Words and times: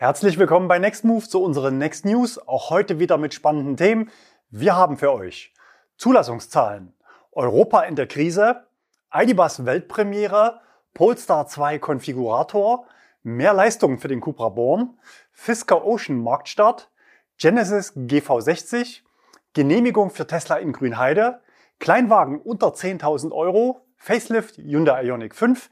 Herzlich 0.00 0.38
willkommen 0.38 0.66
bei 0.66 0.78
Next 0.78 1.04
Move 1.04 1.28
zu 1.28 1.42
unseren 1.42 1.76
Next 1.76 2.06
News. 2.06 2.38
Auch 2.48 2.70
heute 2.70 2.98
wieder 2.98 3.18
mit 3.18 3.34
spannenden 3.34 3.76
Themen. 3.76 4.10
Wir 4.48 4.74
haben 4.74 4.96
für 4.96 5.12
euch 5.12 5.52
Zulassungszahlen, 5.98 6.94
Europa 7.32 7.82
in 7.82 7.96
der 7.96 8.06
Krise, 8.06 8.64
IDBus 9.12 9.66
Weltpremiere, 9.66 10.62
Polestar 10.94 11.48
2 11.48 11.78
Konfigurator, 11.80 12.86
mehr 13.22 13.52
Leistungen 13.52 13.98
für 13.98 14.08
den 14.08 14.22
Cupra 14.22 14.48
Born, 14.48 14.98
Fisker 15.32 15.84
Ocean 15.84 16.18
Marktstart, 16.18 16.90
Genesis 17.36 17.94
GV60, 17.94 19.02
Genehmigung 19.52 20.08
für 20.08 20.26
Tesla 20.26 20.56
in 20.56 20.72
Grünheide, 20.72 21.42
Kleinwagen 21.78 22.40
unter 22.40 22.68
10.000 22.68 23.32
Euro, 23.32 23.82
Facelift 23.98 24.56
Hyundai 24.56 25.04
Ioniq 25.04 25.34
5, 25.34 25.68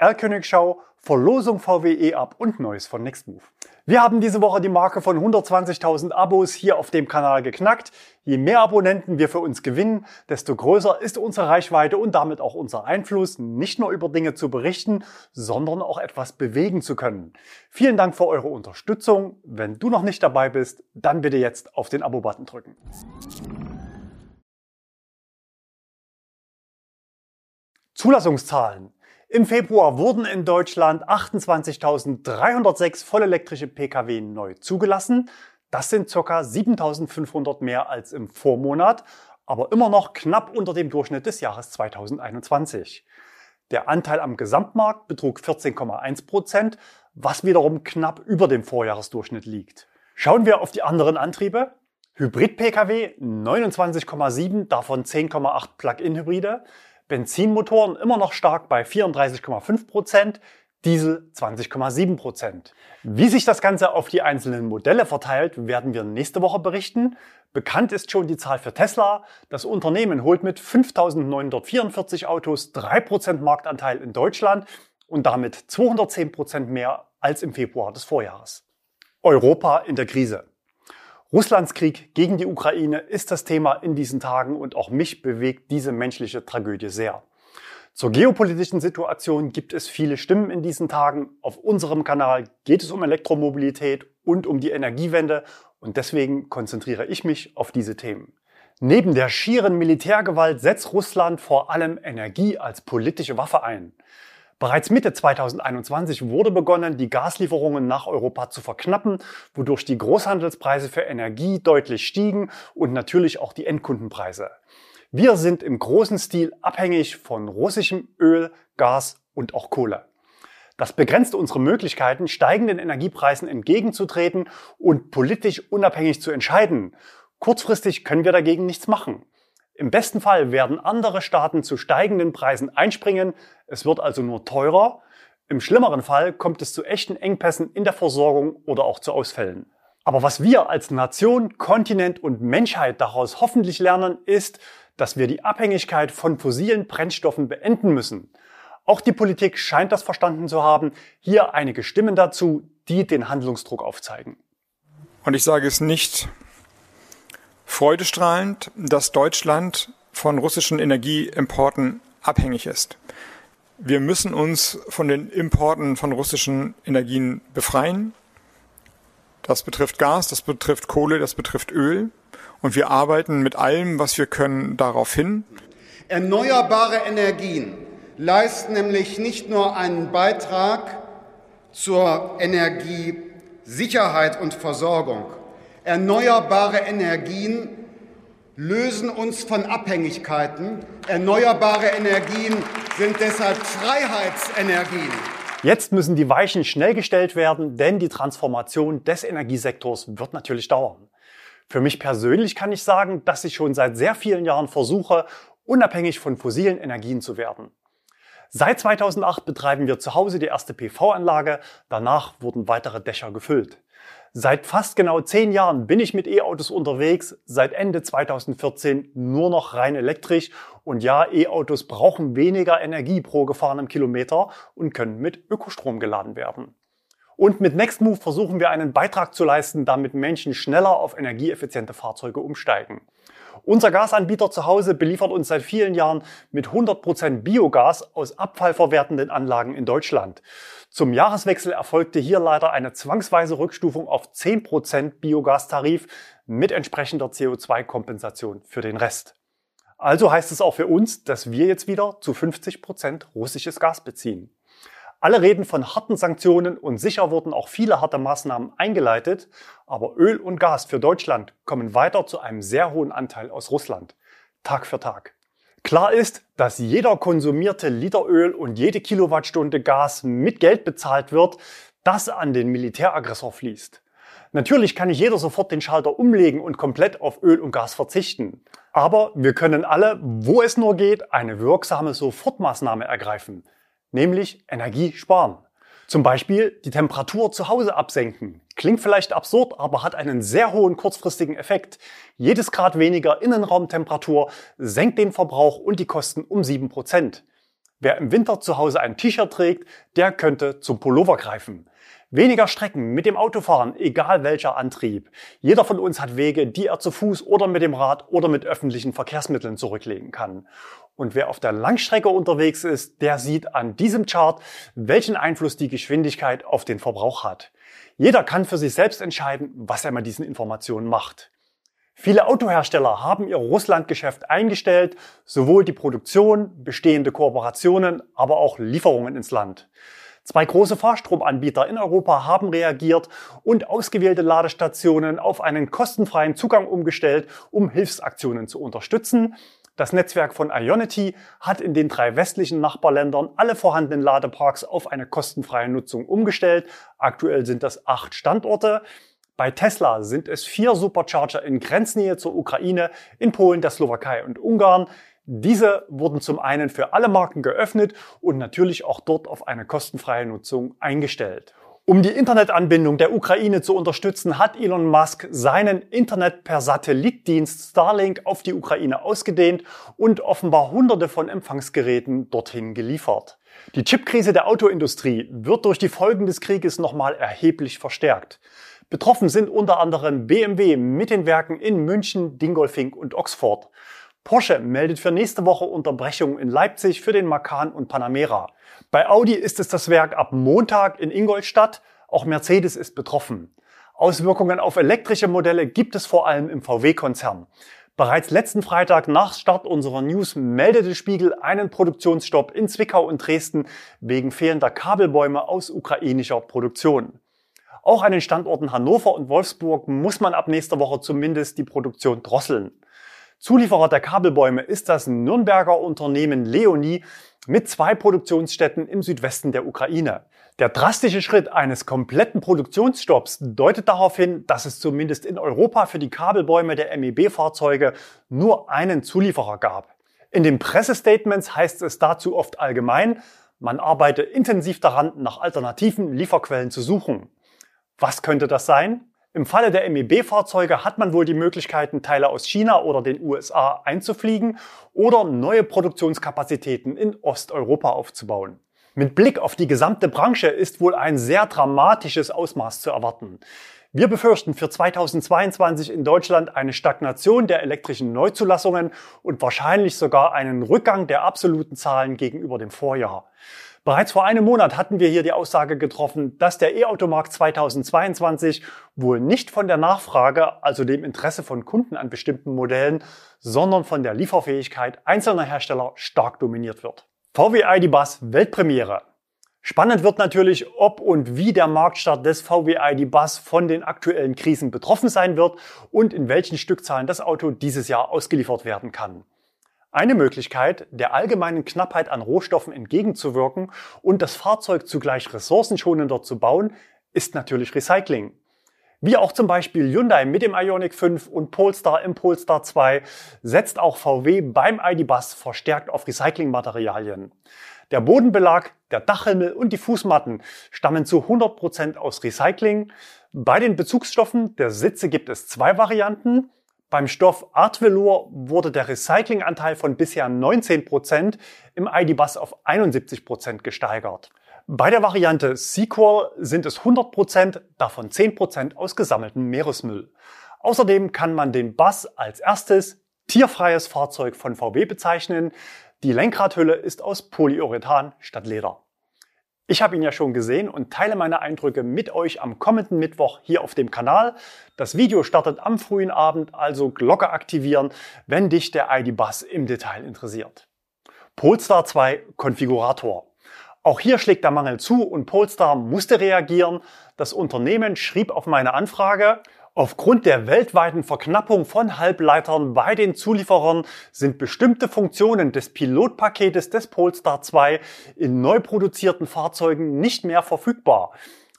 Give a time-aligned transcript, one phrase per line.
[0.00, 3.42] R-Königschau, Verlosung VW E-Up und Neues von Nextmove.
[3.84, 7.92] Wir haben diese Woche die Marke von 120.000 Abos hier auf dem Kanal geknackt.
[8.24, 12.54] Je mehr Abonnenten wir für uns gewinnen, desto größer ist unsere Reichweite und damit auch
[12.54, 17.34] unser Einfluss, nicht nur über Dinge zu berichten, sondern auch etwas bewegen zu können.
[17.68, 19.38] Vielen Dank für eure Unterstützung.
[19.44, 22.74] Wenn du noch nicht dabei bist, dann bitte jetzt auf den Abo-Button drücken.
[27.94, 28.94] Zulassungszahlen.
[29.32, 35.30] Im Februar wurden in Deutschland 28.306 vollelektrische Pkw neu zugelassen.
[35.70, 36.40] Das sind ca.
[36.40, 39.04] 7.500 mehr als im Vormonat,
[39.46, 43.06] aber immer noch knapp unter dem Durchschnitt des Jahres 2021.
[43.70, 46.76] Der Anteil am Gesamtmarkt betrug 14,1 Prozent,
[47.14, 49.86] was wiederum knapp über dem Vorjahresdurchschnitt liegt.
[50.16, 51.76] Schauen wir auf die anderen Antriebe.
[52.14, 56.64] Hybrid-Pkw 29,7, davon 10,8 Plug-in-Hybride.
[57.10, 60.40] Benzinmotoren immer noch stark bei 34,5 Prozent,
[60.86, 62.72] Diesel 20,7 Prozent.
[63.02, 67.18] Wie sich das Ganze auf die einzelnen Modelle verteilt, werden wir nächste Woche berichten.
[67.52, 69.24] Bekannt ist schon die Zahl für Tesla.
[69.50, 74.64] Das Unternehmen holt mit 5.944 Autos 3% Marktanteil in Deutschland
[75.06, 78.64] und damit 210% mehr als im Februar des Vorjahres.
[79.22, 80.49] Europa in der Krise.
[81.32, 85.70] Russlands Krieg gegen die Ukraine ist das Thema in diesen Tagen und auch mich bewegt
[85.70, 87.22] diese menschliche Tragödie sehr.
[87.94, 91.28] Zur geopolitischen Situation gibt es viele Stimmen in diesen Tagen.
[91.40, 95.44] Auf unserem Kanal geht es um Elektromobilität und um die Energiewende
[95.78, 98.32] und deswegen konzentriere ich mich auf diese Themen.
[98.80, 103.92] Neben der schieren Militärgewalt setzt Russland vor allem Energie als politische Waffe ein.
[104.60, 109.16] Bereits Mitte 2021 wurde begonnen, die Gaslieferungen nach Europa zu verknappen,
[109.54, 114.50] wodurch die Großhandelspreise für Energie deutlich stiegen und natürlich auch die Endkundenpreise.
[115.12, 120.04] Wir sind im großen Stil abhängig von russischem Öl, Gas und auch Kohle.
[120.76, 126.94] Das begrenzt unsere Möglichkeiten, steigenden Energiepreisen entgegenzutreten und politisch unabhängig zu entscheiden.
[127.38, 129.24] Kurzfristig können wir dagegen nichts machen.
[129.80, 133.32] Im besten Fall werden andere Staaten zu steigenden Preisen einspringen.
[133.66, 135.00] Es wird also nur teurer.
[135.48, 139.72] Im schlimmeren Fall kommt es zu echten Engpässen in der Versorgung oder auch zu Ausfällen.
[140.04, 144.58] Aber was wir als Nation, Kontinent und Menschheit daraus hoffentlich lernen, ist,
[144.98, 148.30] dass wir die Abhängigkeit von fossilen Brennstoffen beenden müssen.
[148.84, 150.92] Auch die Politik scheint das verstanden zu haben.
[151.20, 154.36] Hier einige Stimmen dazu, die den Handlungsdruck aufzeigen.
[155.24, 156.28] Und ich sage es nicht
[157.70, 162.98] freudestrahlend, dass Deutschland von russischen Energieimporten abhängig ist.
[163.78, 168.12] Wir müssen uns von den Importen von russischen Energien befreien.
[169.42, 172.10] Das betrifft Gas, das betrifft Kohle, das betrifft Öl.
[172.60, 175.44] Und wir arbeiten mit allem, was wir können, darauf hin.
[176.08, 177.74] Erneuerbare Energien
[178.18, 180.98] leisten nämlich nicht nur einen Beitrag
[181.72, 185.24] zur Energiesicherheit und Versorgung,
[185.90, 187.68] Erneuerbare Energien
[188.54, 190.78] lösen uns von Abhängigkeiten.
[191.08, 192.56] Erneuerbare Energien
[192.96, 195.10] sind deshalb Freiheitsenergien.
[195.64, 201.08] Jetzt müssen die Weichen schnell gestellt werden, denn die Transformation des Energiesektors wird natürlich dauern.
[201.68, 205.26] Für mich persönlich kann ich sagen, dass ich schon seit sehr vielen Jahren versuche,
[205.64, 207.72] unabhängig von fossilen Energien zu werden.
[208.52, 213.78] Seit 2008 betreiben wir zu Hause die erste PV-Anlage, danach wurden weitere Dächer gefüllt.
[214.32, 219.74] Seit fast genau zehn Jahren bin ich mit E-Autos unterwegs, seit Ende 2014 nur noch
[219.74, 220.50] rein elektrisch.
[220.82, 226.74] Und ja, E-Autos brauchen weniger Energie pro gefahrenem Kilometer und können mit Ökostrom geladen werden.
[227.36, 232.40] Und mit Nextmove versuchen wir einen Beitrag zu leisten, damit Menschen schneller auf energieeffiziente Fahrzeuge
[232.40, 233.00] umsteigen.
[233.62, 239.74] Unser Gasanbieter zu Hause beliefert uns seit vielen Jahren mit 100% Biogas aus abfallverwertenden Anlagen
[239.74, 240.42] in Deutschland.
[240.88, 246.06] Zum Jahreswechsel erfolgte hier leider eine zwangsweise Rückstufung auf 10% Biogastarif
[246.46, 249.36] mit entsprechender CO2-Kompensation für den Rest.
[249.98, 254.50] Also heißt es auch für uns, dass wir jetzt wieder zu 50% russisches Gas beziehen.
[255.22, 259.50] Alle reden von harten Sanktionen und sicher wurden auch viele harte Maßnahmen eingeleitet,
[259.86, 264.16] aber Öl und Gas für Deutschland kommen weiter zu einem sehr hohen Anteil aus Russland.
[264.62, 265.34] Tag für Tag.
[265.82, 271.58] Klar ist, dass jeder konsumierte Liter Öl und jede Kilowattstunde Gas mit Geld bezahlt wird.
[272.02, 274.02] das an den Militäraggressor fließt.
[274.52, 278.64] Natürlich kann nicht jeder sofort den Schalter umlegen und komplett auf Öl und Gas verzichten.
[278.94, 283.64] Aber wir können alle, wo es nur geht, eine wirksame Sofortmaßnahme ergreifen,
[284.12, 285.58] nämlich Energie sparen.
[286.06, 288.60] Zum Beispiel die Temperatur zu Hause absenken.
[288.74, 291.98] Klingt vielleicht absurd, aber hat einen sehr hohen kurzfristigen Effekt.
[292.36, 297.42] Jedes Grad weniger Innenraumtemperatur senkt den Verbrauch und die Kosten um 7%.
[298.00, 299.86] Wer im Winter zu Hause ein T-Shirt trägt,
[300.16, 301.88] der könnte zum Pullover greifen.
[302.32, 305.32] Weniger Strecken mit dem Autofahren, egal welcher Antrieb.
[305.58, 308.64] Jeder von uns hat Wege, die er zu Fuß oder mit dem Rad oder mit
[308.64, 310.68] öffentlichen Verkehrsmitteln zurücklegen kann.
[311.16, 314.62] Und wer auf der Langstrecke unterwegs ist, der sieht an diesem Chart,
[314.94, 317.72] welchen Einfluss die Geschwindigkeit auf den Verbrauch hat.
[318.16, 321.50] Jeder kann für sich selbst entscheiden, was er mit diesen Informationen macht.
[322.14, 329.50] Viele Autohersteller haben ihr Russlandgeschäft eingestellt, sowohl die Produktion, bestehende Kooperationen, aber auch Lieferungen ins
[329.50, 329.88] Land.
[330.44, 333.28] Zwei große Fahrstromanbieter in Europa haben reagiert
[333.62, 339.54] und ausgewählte Ladestationen auf einen kostenfreien Zugang umgestellt, um Hilfsaktionen zu unterstützen.
[339.96, 345.26] Das Netzwerk von Ionity hat in den drei westlichen Nachbarländern alle vorhandenen Ladeparks auf eine
[345.26, 346.86] kostenfreie Nutzung umgestellt.
[347.18, 349.02] Aktuell sind das acht Standorte.
[349.58, 354.58] Bei Tesla sind es vier Supercharger in Grenznähe zur Ukraine, in Polen, der Slowakei und
[354.58, 355.06] Ungarn.
[355.52, 360.46] Diese wurden zum einen für alle Marken geöffnet und natürlich auch dort auf eine kostenfreie
[360.46, 361.74] Nutzung eingestellt.
[362.04, 368.42] Um die Internetanbindung der Ukraine zu unterstützen, hat Elon Musk seinen Internet per Satellitdienst Starlink
[368.44, 369.82] auf die Ukraine ausgedehnt
[370.16, 373.58] und offenbar hunderte von Empfangsgeräten dorthin geliefert.
[373.96, 378.60] Die Chipkrise der Autoindustrie wird durch die Folgen des Krieges nochmal erheblich verstärkt.
[379.10, 383.88] Betroffen sind unter anderem BMW mit den Werken in München, Dingolfing und Oxford.
[384.50, 388.66] Porsche meldet für nächste Woche Unterbrechungen in Leipzig für den Macan und Panamera.
[389.12, 392.02] Bei Audi ist es das Werk ab Montag in Ingolstadt.
[392.26, 393.72] Auch Mercedes ist betroffen.
[394.12, 397.68] Auswirkungen auf elektrische Modelle gibt es vor allem im VW-Konzern.
[398.16, 403.86] Bereits letzten Freitag nach Start unserer News meldete Spiegel einen Produktionsstopp in Zwickau und Dresden
[404.18, 407.38] wegen fehlender Kabelbäume aus ukrainischer Produktion.
[408.02, 412.42] Auch an den Standorten Hannover und Wolfsburg muss man ab nächster Woche zumindest die Produktion
[412.42, 412.90] drosseln.
[413.60, 417.22] Zulieferer der Kabelbäume ist das Nürnberger Unternehmen Leonie
[417.66, 420.46] mit zwei Produktionsstätten im Südwesten der Ukraine.
[420.78, 426.18] Der drastische Schritt eines kompletten Produktionsstopps deutet darauf hin, dass es zumindest in Europa für
[426.18, 428.14] die Kabelbäume der MEB-Fahrzeuge
[428.48, 430.08] nur einen Zulieferer gab.
[430.50, 433.42] In den Pressestatements heißt es dazu oft allgemein,
[433.78, 437.50] man arbeite intensiv daran, nach alternativen Lieferquellen zu suchen.
[438.16, 439.29] Was könnte das sein?
[439.52, 444.00] Im Falle der MEB-Fahrzeuge hat man wohl die Möglichkeiten, Teile aus China oder den USA
[444.04, 444.78] einzufliegen
[445.12, 448.78] oder neue Produktionskapazitäten in Osteuropa aufzubauen.
[449.16, 453.58] Mit Blick auf die gesamte Branche ist wohl ein sehr dramatisches Ausmaß zu erwarten.
[454.12, 459.10] Wir befürchten für 2022 in Deutschland eine Stagnation der elektrischen Neuzulassungen
[459.42, 463.50] und wahrscheinlich sogar einen Rückgang der absoluten Zahlen gegenüber dem Vorjahr.
[464.02, 468.82] Bereits vor einem Monat hatten wir hier die Aussage getroffen, dass der E-Automarkt 2022
[469.14, 473.22] wohl nicht von der Nachfrage, also dem Interesse von Kunden an bestimmten Modellen,
[473.58, 477.28] sondern von der Lieferfähigkeit einzelner Hersteller stark dominiert wird.
[477.52, 479.20] VW ID Bus Weltpremiere.
[479.82, 484.54] Spannend wird natürlich, ob und wie der Marktstart des VW ID Bus von den aktuellen
[484.54, 485.78] Krisen betroffen sein wird
[486.10, 489.44] und in welchen Stückzahlen das Auto dieses Jahr ausgeliefert werden kann.
[490.12, 496.94] Eine Möglichkeit, der allgemeinen Knappheit an Rohstoffen entgegenzuwirken und das Fahrzeug zugleich ressourcenschonender zu bauen,
[497.32, 498.52] ist natürlich Recycling.
[499.20, 503.22] Wie auch zum Beispiel Hyundai mit dem Ioniq 5 und Polestar im Polestar 2
[503.62, 507.52] setzt auch VW beim ID.Bus verstärkt auf Recyclingmaterialien.
[508.10, 513.12] Der Bodenbelag, der Dachhimmel und die Fußmatten stammen zu 100 Prozent aus Recycling.
[513.52, 516.70] Bei den Bezugsstoffen der Sitze gibt es zwei Varianten.
[517.10, 521.58] Beim Stoff Art Velour wurde der Recyclinganteil von bisher 19%
[521.96, 524.50] im ID-Bus auf 71% gesteigert.
[524.86, 530.32] Bei der Variante Sequel sind es 100%, davon 10% aus gesammeltem Meeresmüll.
[530.78, 535.72] Außerdem kann man den Bus als erstes tierfreies Fahrzeug von VW bezeichnen.
[536.22, 539.02] Die Lenkradhülle ist aus Polyurethan statt Leder.
[539.90, 543.58] Ich habe ihn ja schon gesehen und teile meine Eindrücke mit euch am kommenden Mittwoch
[543.64, 544.54] hier auf dem Kanal.
[544.96, 548.12] Das Video startet am frühen Abend, also Glocke aktivieren,
[548.46, 550.86] wenn dich der ID-Bus im Detail interessiert.
[551.56, 553.48] Polestar 2 Konfigurator.
[554.04, 557.00] Auch hier schlägt der Mangel zu und Polestar musste reagieren.
[557.36, 559.60] Das Unternehmen schrieb auf meine Anfrage,
[559.94, 567.08] Aufgrund der weltweiten Verknappung von Halbleitern bei den Zulieferern sind bestimmte Funktionen des Pilotpaketes des
[567.08, 567.98] Polestar 2
[568.36, 571.32] in neu produzierten Fahrzeugen nicht mehr verfügbar.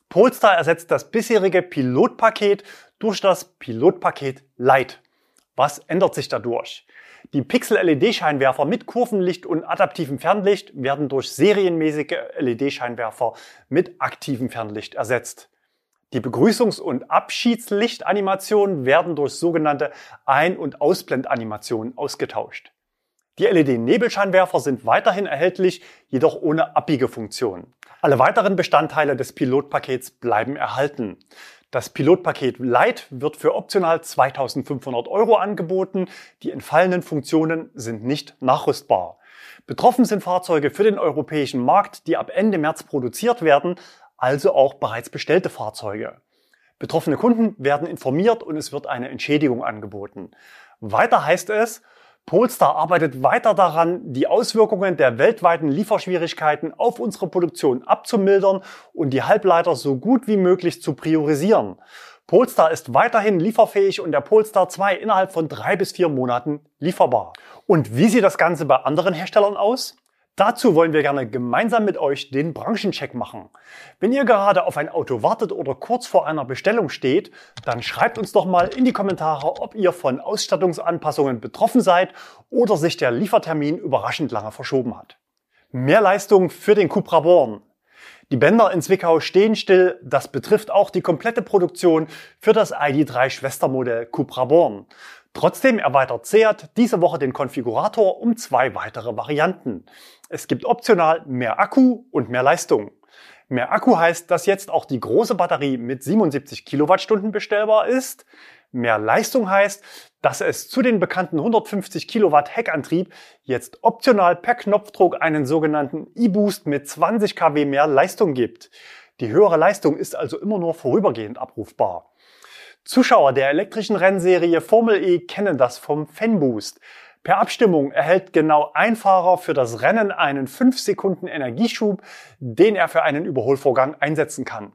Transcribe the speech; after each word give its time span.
Polestar 0.09 0.57
ersetzt 0.57 0.91
das 0.91 1.09
bisherige 1.09 1.61
Pilotpaket 1.61 2.65
durch 2.99 3.21
das 3.21 3.45
Pilotpaket 3.45 4.43
Lite. 4.57 4.97
Was 5.55 5.79
ändert 5.79 6.13
sich 6.13 6.27
dadurch? 6.27 6.85
Die 7.33 7.43
Pixel-LED-Scheinwerfer 7.43 8.65
mit 8.65 8.87
Kurvenlicht 8.87 9.45
und 9.45 9.63
adaptivem 9.63 10.19
Fernlicht 10.19 10.71
werden 10.75 11.07
durch 11.07 11.31
serienmäßige 11.31 12.17
LED-Scheinwerfer 12.39 13.35
mit 13.69 13.95
aktivem 13.99 14.49
Fernlicht 14.49 14.95
ersetzt. 14.95 15.49
Die 16.13 16.19
Begrüßungs- 16.19 16.81
und 16.81 17.09
Abschiedslichtanimationen 17.09 18.85
werden 18.85 19.15
durch 19.15 19.33
sogenannte 19.33 19.91
Ein- 20.25 20.57
und 20.57 20.81
Ausblendanimationen 20.81 21.97
ausgetauscht. 21.97 22.73
Die 23.39 23.45
LED-Nebelscheinwerfer 23.45 24.59
sind 24.59 24.85
weiterhin 24.85 25.25
erhältlich, 25.25 25.81
jedoch 26.09 26.35
ohne 26.41 26.75
Abbiegefunktion. 26.75 27.73
Alle 28.01 28.19
weiteren 28.19 28.57
Bestandteile 28.57 29.15
des 29.15 29.31
Pilotpakets 29.31 30.11
bleiben 30.11 30.57
erhalten. 30.57 31.17
Das 31.71 31.89
Pilotpaket 31.89 32.59
Lite 32.59 33.03
wird 33.09 33.37
für 33.37 33.55
optional 33.55 34.01
2500 34.03 35.07
Euro 35.07 35.35
angeboten. 35.35 36.09
Die 36.43 36.51
entfallenen 36.51 37.03
Funktionen 37.03 37.69
sind 37.73 38.03
nicht 38.03 38.35
nachrüstbar. 38.41 39.17
Betroffen 39.67 40.05
sind 40.05 40.23
Fahrzeuge 40.23 40.69
für 40.69 40.83
den 40.83 40.99
europäischen 40.99 41.63
Markt, 41.63 42.07
die 42.07 42.17
ab 42.17 42.31
Ende 42.33 42.57
März 42.57 42.83
produziert 42.83 43.41
werden, 43.41 43.75
also 44.21 44.53
auch 44.53 44.75
bereits 44.75 45.09
bestellte 45.09 45.49
Fahrzeuge. 45.49 46.21
Betroffene 46.79 47.17
Kunden 47.17 47.55
werden 47.57 47.87
informiert 47.87 48.43
und 48.43 48.55
es 48.55 48.71
wird 48.71 48.87
eine 48.87 49.09
Entschädigung 49.09 49.63
angeboten. 49.63 50.31
Weiter 50.79 51.25
heißt 51.25 51.49
es, 51.49 51.81
Polestar 52.27 52.75
arbeitet 52.75 53.23
weiter 53.23 53.55
daran, 53.55 54.13
die 54.13 54.27
Auswirkungen 54.27 54.95
der 54.95 55.17
weltweiten 55.17 55.69
Lieferschwierigkeiten 55.69 56.71
auf 56.73 56.99
unsere 56.99 57.27
Produktion 57.27 57.83
abzumildern 57.83 58.61
und 58.93 59.09
die 59.09 59.23
Halbleiter 59.23 59.75
so 59.75 59.97
gut 59.97 60.27
wie 60.27 60.37
möglich 60.37 60.81
zu 60.83 60.93
priorisieren. 60.93 61.77
Polestar 62.27 62.71
ist 62.71 62.93
weiterhin 62.93 63.39
lieferfähig 63.39 64.01
und 64.01 64.11
der 64.11 64.21
Polestar 64.21 64.69
2 64.69 64.95
innerhalb 64.95 65.31
von 65.31 65.49
drei 65.49 65.75
bis 65.75 65.91
vier 65.91 66.09
Monaten 66.09 66.61
lieferbar. 66.79 67.33
Und 67.65 67.97
wie 67.97 68.07
sieht 68.07 68.23
das 68.23 68.37
Ganze 68.37 68.65
bei 68.65 68.77
anderen 68.77 69.13
Herstellern 69.13 69.57
aus? 69.57 69.97
Dazu 70.38 70.75
wollen 70.75 70.93
wir 70.93 71.01
gerne 71.01 71.29
gemeinsam 71.29 71.83
mit 71.83 71.97
euch 71.97 72.31
den 72.31 72.53
Branchencheck 72.53 73.13
machen. 73.13 73.50
Wenn 74.00 74.13
ihr 74.13 74.23
gerade 74.23 74.65
auf 74.65 74.77
ein 74.77 74.88
Auto 74.88 75.21
wartet 75.21 75.51
oder 75.51 75.75
kurz 75.75 76.07
vor 76.07 76.25
einer 76.25 76.45
Bestellung 76.45 76.88
steht, 76.88 77.31
dann 77.65 77.83
schreibt 77.83 78.17
uns 78.17 78.31
doch 78.31 78.45
mal 78.45 78.69
in 78.69 78.85
die 78.85 78.93
Kommentare, 78.93 79.61
ob 79.61 79.75
ihr 79.75 79.91
von 79.91 80.21
Ausstattungsanpassungen 80.21 81.41
betroffen 81.41 81.81
seid 81.81 82.13
oder 82.50 82.77
sich 82.77 82.95
der 82.95 83.11
Liefertermin 83.11 83.77
überraschend 83.77 84.31
lange 84.31 84.51
verschoben 84.51 84.97
hat. 84.97 85.17
Mehr 85.71 86.01
Leistung 86.01 86.50
für 86.50 86.75
den 86.75 86.88
Cupra 86.88 87.19
Born. 87.19 87.61
Die 88.31 88.38
Bänder 88.38 88.71
in 88.71 88.81
Zwickau 88.81 89.19
stehen 89.19 89.57
still. 89.57 90.00
Das 90.01 90.29
betrifft 90.29 90.71
auch 90.71 90.89
die 90.89 91.01
komplette 91.01 91.41
Produktion 91.41 92.07
für 92.39 92.53
das 92.53 92.73
ID3 92.73 93.29
Schwestermodell 93.29 94.05
Cupra 94.05 94.45
Born. 94.45 94.85
Trotzdem 95.33 95.79
erweitert 95.79 96.25
Seat 96.25 96.69
diese 96.77 97.01
Woche 97.01 97.17
den 97.17 97.33
Konfigurator 97.33 98.19
um 98.19 98.35
zwei 98.35 98.75
weitere 98.75 99.15
Varianten. 99.15 99.85
Es 100.29 100.47
gibt 100.47 100.65
optional 100.65 101.23
mehr 101.25 101.59
Akku 101.59 102.05
und 102.11 102.29
mehr 102.29 102.43
Leistung. 102.43 102.91
Mehr 103.47 103.71
Akku 103.71 103.97
heißt, 103.97 104.31
dass 104.31 104.45
jetzt 104.45 104.71
auch 104.71 104.85
die 104.85 105.00
große 105.00 105.35
Batterie 105.35 105.77
mit 105.77 106.03
77 106.03 106.65
Kilowattstunden 106.65 107.31
bestellbar 107.31 107.88
ist. 107.88 108.25
Mehr 108.71 108.97
Leistung 108.97 109.50
heißt, 109.50 109.83
dass 110.21 110.39
es 110.39 110.69
zu 110.69 110.81
den 110.81 111.00
bekannten 111.00 111.38
150 111.38 112.07
Kilowatt 112.07 112.55
Heckantrieb 112.55 113.13
jetzt 113.43 113.79
optional 113.83 114.38
per 114.38 114.55
Knopfdruck 114.55 115.21
einen 115.21 115.45
sogenannten 115.45 116.07
E-Boost 116.15 116.65
mit 116.65 116.88
20 116.88 117.35
kW 117.35 117.65
mehr 117.65 117.88
Leistung 117.88 118.33
gibt. 118.33 118.71
Die 119.19 119.27
höhere 119.27 119.57
Leistung 119.57 119.97
ist 119.97 120.15
also 120.15 120.39
immer 120.39 120.57
nur 120.57 120.73
vorübergehend 120.73 121.38
abrufbar. 121.38 122.13
Zuschauer 122.83 123.33
der 123.33 123.50
elektrischen 123.50 123.95
Rennserie 123.95 124.59
Formel 124.59 125.03
E 125.03 125.19
kennen 125.19 125.57
das 125.57 125.77
vom 125.77 126.07
Fanboost. 126.07 126.79
Per 127.23 127.38
Abstimmung 127.38 127.91
erhält 127.91 128.33
genau 128.33 128.71
ein 128.73 128.95
Fahrer 128.95 129.38
für 129.38 129.53
das 129.53 129.83
Rennen 129.83 130.11
einen 130.11 130.47
5 130.47 130.79
Sekunden 130.79 131.27
Energieschub, 131.27 132.01
den 132.39 132.75
er 132.75 132.88
für 132.88 133.03
einen 133.03 133.25
Überholvorgang 133.25 133.95
einsetzen 134.00 134.45
kann. 134.45 134.73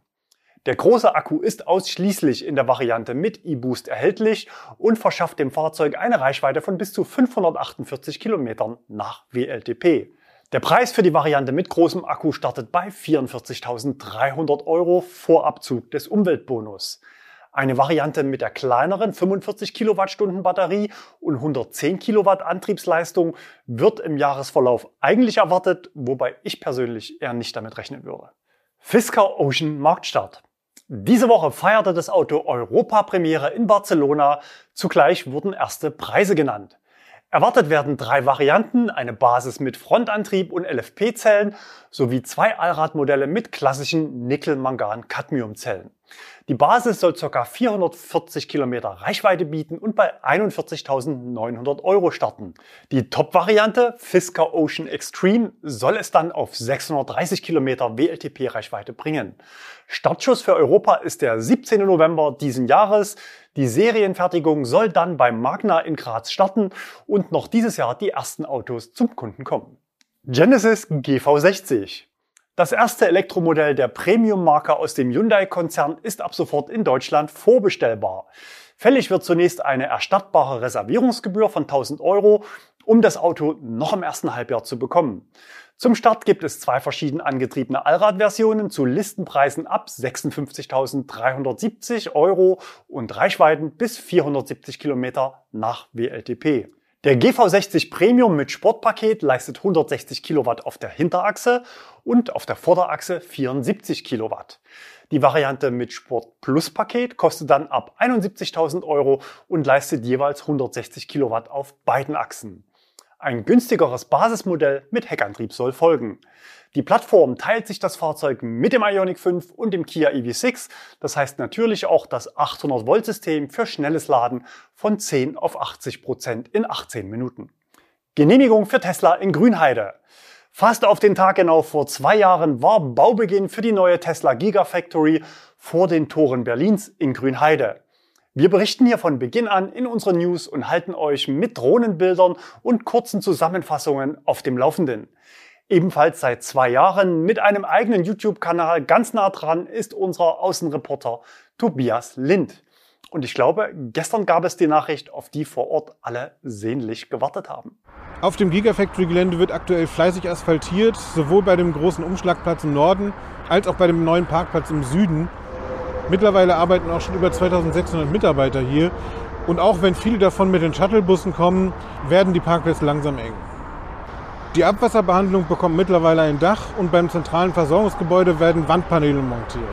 Der 0.67 0.77
große 0.77 1.17
Akku 1.17 1.41
ist 1.41 1.67
ausschließlich 1.67 2.47
in 2.47 2.55
der 2.55 2.69
Variante 2.69 3.15
mit 3.15 3.45
E-Boost 3.45 3.89
erhältlich 3.89 4.49
und 4.79 4.99
verschafft 4.99 5.41
dem 5.41 5.51
Fahrzeug 5.51 5.97
eine 5.99 6.21
Reichweite 6.21 6.61
von 6.61 6.79
bis 6.79 6.93
zu 6.93 7.03
548 7.03 8.21
Kilometern 8.21 8.79
nach 8.87 9.25
WLTP. 9.33 10.13
Der 10.53 10.61
Preis 10.61 10.93
für 10.93 11.03
die 11.03 11.13
Variante 11.13 11.51
mit 11.51 11.69
großem 11.69 12.05
Akku 12.05 12.31
startet 12.31 12.71
bei 12.71 12.89
44.300 12.89 14.65
Euro 14.67 15.01
vor 15.01 15.45
Abzug 15.45 15.91
des 15.91 16.07
Umweltbonus. 16.07 17.01
Eine 17.57 17.79
Variante 17.79 18.23
mit 18.23 18.43
der 18.43 18.51
kleineren 18.51 19.15
45 19.15 19.73
Kilowattstunden 19.73 20.43
Batterie 20.43 20.93
und 21.21 21.37
110 21.37 21.99
Kilowatt 21.99 22.43
Antriebsleistung 22.43 23.35
wird 23.67 23.99
im 23.99 24.19
Jahresverlauf 24.19 24.91
eigentlich 25.01 25.39
erwartet, 25.39 25.91
wobei 25.95 26.37
ich 26.43 26.61
persönlich 26.61 27.23
eher 27.23 27.33
nicht 27.33 27.57
damit 27.57 27.79
rechnen 27.79 28.05
würde. 28.05 28.29
Fisker 28.79 29.41
Ocean 29.41 29.79
Marktstart. 29.79 30.43
Diese 30.89 31.31
Woche 31.31 31.51
feierte 31.51 31.95
das 31.95 32.11
Auto 32.11 32.45
Europa-Premiere 32.45 33.55
in 33.55 33.67
Barcelona. 33.67 34.41
Zugleich 34.75 35.33
wurden 35.33 35.55
erste 35.55 35.91
Preise 35.91 36.35
genannt. 36.35 36.79
Erwartet 37.31 37.71
werden 37.71 37.97
drei 37.97 38.27
Varianten, 38.27 38.91
eine 38.91 39.15
Basis 39.15 39.61
mit 39.61 39.79
Frontantrieb 39.79 40.53
und 40.53 40.67
LFP-Zellen 40.67 41.55
sowie 41.91 42.21
zwei 42.21 42.59
Allradmodelle 42.59 43.27
mit 43.27 43.51
klassischen 43.51 44.27
Nickel-Mangan-Cadmium-Zellen. 44.27 45.96
Die 46.49 46.55
Basis 46.55 47.01
soll 47.01 47.15
ca. 47.15 47.45
440 47.45 48.49
Kilometer 48.49 48.91
Reichweite 48.91 49.45
bieten 49.45 49.79
und 49.79 49.97
bei 49.97 50.13
41.900 50.23 51.83
Euro 51.83 52.11
starten. 52.11 52.55
Die 52.93 53.11
Top-Variante 53.11 53.95
Fisker 53.99 54.55
Ocean 54.55 54.87
Extreme 54.87 55.53
soll 55.63 55.97
es 55.97 56.13
dann 56.13 56.31
auf 56.31 56.55
630 56.55 57.43
Kilometer 57.43 57.99
WLTP-Reichweite 57.99 58.93
bringen. 58.93 59.35
Startschuss 59.89 60.43
für 60.43 60.55
Europa 60.55 60.97
ist 60.97 61.23
der 61.23 61.41
17. 61.41 61.85
November 61.85 62.37
diesen 62.39 62.69
Jahres. 62.69 63.17
Die 63.57 63.67
Serienfertigung 63.67 64.65
soll 64.65 64.89
dann 64.91 65.17
beim 65.17 65.41
Magna 65.41 65.81
in 65.81 65.97
Graz 65.97 66.31
starten 66.31 66.71
und 67.07 67.33
noch 67.33 67.49
dieses 67.49 67.77
Jahr 67.77 67.97
die 67.99 68.11
ersten 68.11 68.45
Autos 68.45 68.93
zum 68.93 69.17
Kunden 69.17 69.45
kommen. 69.45 69.79
Genesis 70.25 70.91
GV60 70.91 72.05
das 72.57 72.73
erste 72.73 73.07
Elektromodell 73.07 73.75
der 73.75 73.89
Premium-Marke 73.89 74.77
aus 74.77 74.95
dem 74.95 75.11
Hyundai-Konzern 75.11 75.99
ist 76.03 76.23
ab 76.23 76.35
sofort 76.35 76.71
in 76.71 76.85
Deutschland 76.85 77.31
vorbestellbar. 77.31 78.27
Fällig 78.79 79.11
wird 79.11 79.25
zunächst 79.25 79.63
eine 79.65 79.87
erstattbare 79.87 80.61
Reservierungsgebühr 80.63 81.51
von 81.51 81.65
1000 81.65 82.01
Euro, 82.01 82.45
um 82.85 83.03
das 83.03 83.19
Auto 83.19 83.57
noch 83.61 83.93
im 83.93 84.03
ersten 84.03 84.35
Halbjahr 84.35 84.65
zu 84.65 84.79
bekommen. 84.79 85.29
Zum 85.77 85.95
Start 85.95 86.25
gibt 86.25 86.43
es 86.45 86.59
zwei 86.59 86.81
verschieden 86.81 87.21
angetriebene 87.21 87.85
Allradversionen 87.85 88.71
zu 88.71 88.87
Listenpreisen 88.87 89.67
ab 89.67 89.89
56.370 89.91 92.15
Euro 92.15 92.63
und 92.89 93.15
Reichweiten 93.15 93.77
bis 93.77 93.99
470 93.99 94.79
Kilometer 94.79 95.45
nach 95.53 95.89
WLTP. 95.93 96.71
Der 97.07 97.17
GV60 97.17 97.89
Premium 97.89 98.35
mit 98.35 98.51
Sportpaket 98.51 99.23
leistet 99.23 99.59
160 99.59 100.25
Kilowatt 100.25 100.67
auf 100.67 100.77
der 100.77 100.91
Hinterachse 100.91 101.63
und 102.03 102.35
auf 102.35 102.47
der 102.47 102.57
Vorderachse 102.57 103.21
74 103.21 104.03
Kilowatt. 104.03 104.59
Die 105.13 105.23
Variante 105.23 105.71
mit 105.71 105.93
Sport 105.93 106.41
Plus 106.41 106.69
Paket 106.69 107.17
kostet 107.17 107.49
dann 107.49 107.69
ab 107.69 107.95
71.000 108.01 108.83
Euro 108.83 109.23
und 109.47 109.65
leistet 109.65 110.05
jeweils 110.05 110.41
160 110.41 111.07
Kilowatt 111.07 111.49
auf 111.49 111.75
beiden 111.85 112.17
Achsen. 112.17 112.65
Ein 113.19 113.47
günstigeres 113.47 114.05
Basismodell 114.05 114.87
mit 114.91 115.11
Heckantrieb 115.11 115.51
soll 115.51 115.73
folgen. 115.73 116.21
Die 116.75 116.83
Plattform 116.83 117.39
teilt 117.39 117.67
sich 117.67 117.79
das 117.79 117.97
Fahrzeug 117.97 118.43
mit 118.43 118.75
dem 118.75 118.83
Ioniq 118.83 119.19
5 119.19 119.53
und 119.53 119.73
dem 119.73 119.87
Kia 119.87 120.11
EV6. 120.11 120.69
Das 121.01 121.17
heißt 121.17 121.39
natürlich 121.39 121.87
auch 121.87 122.05
das 122.05 122.37
800 122.37 122.87
Volt 122.87 123.07
System 123.07 123.49
für 123.49 123.65
schnelles 123.65 124.09
Laden 124.09 124.45
von 124.75 124.99
10 124.99 125.39
auf 125.39 125.59
80 125.59 126.03
Prozent 126.03 126.49
in 126.49 126.71
18 126.71 127.09
Minuten. 127.09 127.49
Genehmigung 128.17 128.67
für 128.67 128.81
Tesla 128.81 129.15
in 129.15 129.33
Grünheide. 129.33 129.95
Fast 130.53 130.85
auf 130.85 131.01
den 131.01 131.15
Tag 131.15 131.37
genau 131.37 131.63
vor 131.63 131.87
zwei 131.87 132.17
Jahren 132.17 132.63
war 132.63 132.81
Baubeginn 132.81 133.49
für 133.49 133.63
die 133.63 133.73
neue 133.73 133.99
Tesla 133.99 134.35
Gigafactory 134.35 135.25
vor 135.57 135.89
den 135.89 136.11
Toren 136.11 136.45
Berlins 136.45 136.89
in 136.89 137.15
Grünheide. 137.15 137.81
Wir 138.39 138.51
berichten 138.51 138.85
hier 138.85 138.99
von 138.99 139.19
Beginn 139.19 139.49
an 139.49 139.73
in 139.73 139.87
unseren 139.87 140.19
News 140.19 140.47
und 140.47 140.69
halten 140.69 140.95
euch 140.95 141.27
mit 141.27 141.57
Drohnenbildern 141.57 142.37
und 142.61 142.85
kurzen 142.85 143.23
Zusammenfassungen 143.23 144.19
auf 144.27 144.43
dem 144.43 144.59
Laufenden. 144.59 145.09
Ebenfalls 145.71 146.21
seit 146.21 146.43
zwei 146.43 146.69
Jahren 146.69 147.23
mit 147.23 147.39
einem 147.39 147.65
eigenen 147.65 148.05
YouTube-Kanal 148.05 148.83
ganz 148.83 149.15
nah 149.15 149.31
dran 149.31 149.67
ist 149.67 149.95
unser 149.95 150.39
Außenreporter 150.41 151.21
Tobias 151.57 152.19
Lind. 152.19 152.63
Und 153.11 153.25
ich 153.25 153.33
glaube, 153.33 153.71
gestern 153.75 154.27
gab 154.27 154.45
es 154.45 154.59
die 154.59 154.67
Nachricht, 154.67 155.11
auf 155.15 155.31
die 155.31 155.47
vor 155.47 155.71
Ort 155.71 155.97
alle 156.03 156.33
sehnlich 156.43 157.09
gewartet 157.09 157.49
haben. 157.49 157.79
Auf 158.21 158.37
dem 158.37 158.51
Gigafactory-Gelände 158.51 159.39
wird 159.39 159.51
aktuell 159.51 159.87
fleißig 159.87 160.29
asphaltiert, 160.29 160.99
sowohl 160.99 161.43
bei 161.43 161.57
dem 161.57 161.73
großen 161.73 162.05
Umschlagplatz 162.05 162.65
im 162.65 162.75
Norden 162.75 163.15
als 163.49 163.67
auch 163.67 163.77
bei 163.77 163.87
dem 163.87 164.05
neuen 164.05 164.27
Parkplatz 164.27 164.69
im 164.69 164.85
Süden. 164.85 165.31
Mittlerweile 166.09 166.57
arbeiten 166.57 166.91
auch 166.91 167.01
schon 167.01 167.15
über 167.15 167.33
2600 167.33 168.11
Mitarbeiter 168.11 168.61
hier. 168.61 168.91
Und 169.47 169.61
auch 169.61 169.83
wenn 169.83 169.95
viele 169.95 170.19
davon 170.19 170.51
mit 170.51 170.63
den 170.63 170.75
Shuttlebussen 170.75 171.33
kommen, 171.33 171.73
werden 172.09 172.33
die 172.33 172.41
Parkplätze 172.41 172.85
langsam 172.85 173.19
eng. 173.19 173.33
Die 174.55 174.65
Abwasserbehandlung 174.65 175.47
bekommt 175.49 175.77
mittlerweile 175.77 176.23
ein 176.23 176.39
Dach 176.39 176.63
und 176.79 176.91
beim 176.91 177.11
zentralen 177.11 177.53
Versorgungsgebäude 177.53 178.41
werden 178.41 178.69
Wandpaneele 178.69 179.21
montiert. 179.21 179.65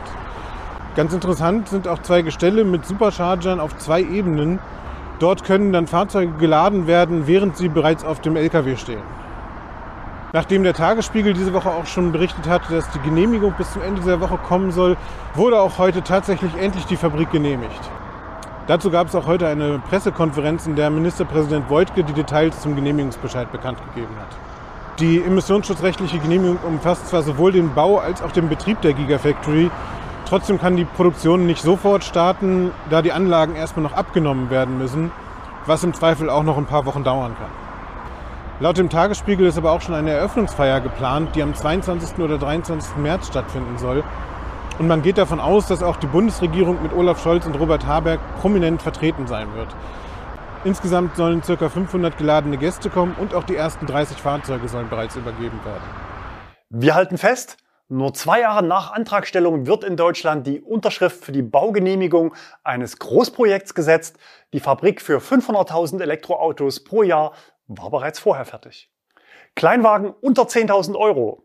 Ganz 0.94 1.12
interessant 1.12 1.68
sind 1.68 1.88
auch 1.88 2.02
zwei 2.02 2.22
Gestelle 2.22 2.64
mit 2.64 2.84
Superchargern 2.84 3.60
auf 3.60 3.76
zwei 3.78 4.02
Ebenen. 4.02 4.58
Dort 5.20 5.44
können 5.44 5.72
dann 5.72 5.86
Fahrzeuge 5.86 6.32
geladen 6.32 6.86
werden, 6.86 7.26
während 7.26 7.56
sie 7.56 7.68
bereits 7.68 8.04
auf 8.04 8.20
dem 8.20 8.36
LKW 8.36 8.76
stehen. 8.76 9.02
Nachdem 10.34 10.64
der 10.64 10.74
Tagesspiegel 10.74 11.32
diese 11.32 11.54
Woche 11.54 11.70
auch 11.70 11.86
schon 11.86 12.10
berichtet 12.10 12.48
hat, 12.48 12.62
dass 12.68 12.90
die 12.90 12.98
Genehmigung 12.98 13.54
bis 13.56 13.72
zum 13.72 13.82
Ende 13.82 14.00
dieser 14.00 14.20
Woche 14.20 14.36
kommen 14.36 14.72
soll, 14.72 14.96
wurde 15.34 15.60
auch 15.60 15.78
heute 15.78 16.02
tatsächlich 16.02 16.50
endlich 16.56 16.84
die 16.86 16.96
Fabrik 16.96 17.30
genehmigt. 17.30 17.80
Dazu 18.66 18.90
gab 18.90 19.06
es 19.06 19.14
auch 19.14 19.26
heute 19.26 19.46
eine 19.46 19.78
Pressekonferenz, 19.78 20.66
in 20.66 20.74
der 20.74 20.90
Ministerpräsident 20.90 21.70
Voigtke 21.70 22.02
die 22.02 22.12
Details 22.12 22.60
zum 22.60 22.74
Genehmigungsbescheid 22.74 23.52
bekannt 23.52 23.78
gegeben 23.94 24.14
hat. 24.18 24.98
Die 24.98 25.22
emissionsschutzrechtliche 25.22 26.18
Genehmigung 26.18 26.58
umfasst 26.66 27.08
zwar 27.08 27.22
sowohl 27.22 27.52
den 27.52 27.72
Bau 27.72 27.98
als 27.98 28.20
auch 28.20 28.32
den 28.32 28.48
Betrieb 28.48 28.80
der 28.82 28.92
Gigafactory, 28.92 29.70
Trotzdem 30.26 30.58
kann 30.58 30.74
die 30.74 30.86
Produktion 30.86 31.46
nicht 31.46 31.62
sofort 31.62 32.02
starten, 32.02 32.72
da 32.88 33.02
die 33.02 33.12
Anlagen 33.12 33.56
erstmal 33.56 33.84
noch 33.84 33.92
abgenommen 33.92 34.48
werden 34.50 34.78
müssen, 34.78 35.12
was 35.66 35.84
im 35.84 35.92
Zweifel 35.92 36.30
auch 36.30 36.42
noch 36.42 36.56
ein 36.56 36.64
paar 36.64 36.86
Wochen 36.86 37.04
dauern 37.04 37.36
kann. 37.38 37.63
Laut 38.60 38.78
dem 38.78 38.88
Tagesspiegel 38.88 39.48
ist 39.48 39.58
aber 39.58 39.72
auch 39.72 39.80
schon 39.80 39.96
eine 39.96 40.12
Eröffnungsfeier 40.12 40.80
geplant, 40.80 41.34
die 41.34 41.42
am 41.42 41.54
22. 41.54 42.18
oder 42.18 42.38
23. 42.38 42.98
März 42.98 43.26
stattfinden 43.26 43.78
soll. 43.78 44.04
Und 44.78 44.86
man 44.86 45.02
geht 45.02 45.18
davon 45.18 45.40
aus, 45.40 45.66
dass 45.66 45.82
auch 45.82 45.96
die 45.96 46.06
Bundesregierung 46.06 46.80
mit 46.80 46.92
Olaf 46.92 47.20
Scholz 47.20 47.46
und 47.46 47.58
Robert 47.58 47.84
Habeck 47.84 48.20
prominent 48.40 48.80
vertreten 48.80 49.26
sein 49.26 49.52
wird. 49.54 49.74
Insgesamt 50.62 51.16
sollen 51.16 51.42
ca. 51.42 51.68
500 51.68 52.16
geladene 52.16 52.56
Gäste 52.56 52.90
kommen 52.90 53.16
und 53.20 53.34
auch 53.34 53.42
die 53.42 53.56
ersten 53.56 53.86
30 53.86 54.18
Fahrzeuge 54.18 54.68
sollen 54.68 54.88
bereits 54.88 55.16
übergeben 55.16 55.60
werden. 55.64 55.82
Wir 56.70 56.94
halten 56.94 57.18
fest, 57.18 57.56
nur 57.88 58.14
zwei 58.14 58.40
Jahre 58.40 58.64
nach 58.64 58.92
Antragstellung 58.92 59.66
wird 59.66 59.84
in 59.84 59.96
Deutschland 59.96 60.46
die 60.46 60.60
Unterschrift 60.60 61.22
für 61.22 61.32
die 61.32 61.42
Baugenehmigung 61.42 62.34
eines 62.62 62.98
Großprojekts 62.98 63.74
gesetzt. 63.74 64.16
Die 64.54 64.60
Fabrik 64.60 65.02
für 65.02 65.18
500.000 65.18 66.00
Elektroautos 66.00 66.82
pro 66.82 67.02
Jahr 67.02 67.32
war 67.66 67.90
bereits 67.90 68.18
vorher 68.18 68.44
fertig. 68.44 68.90
Kleinwagen 69.54 70.10
unter 70.20 70.42
10.000 70.42 70.96
Euro. 70.96 71.44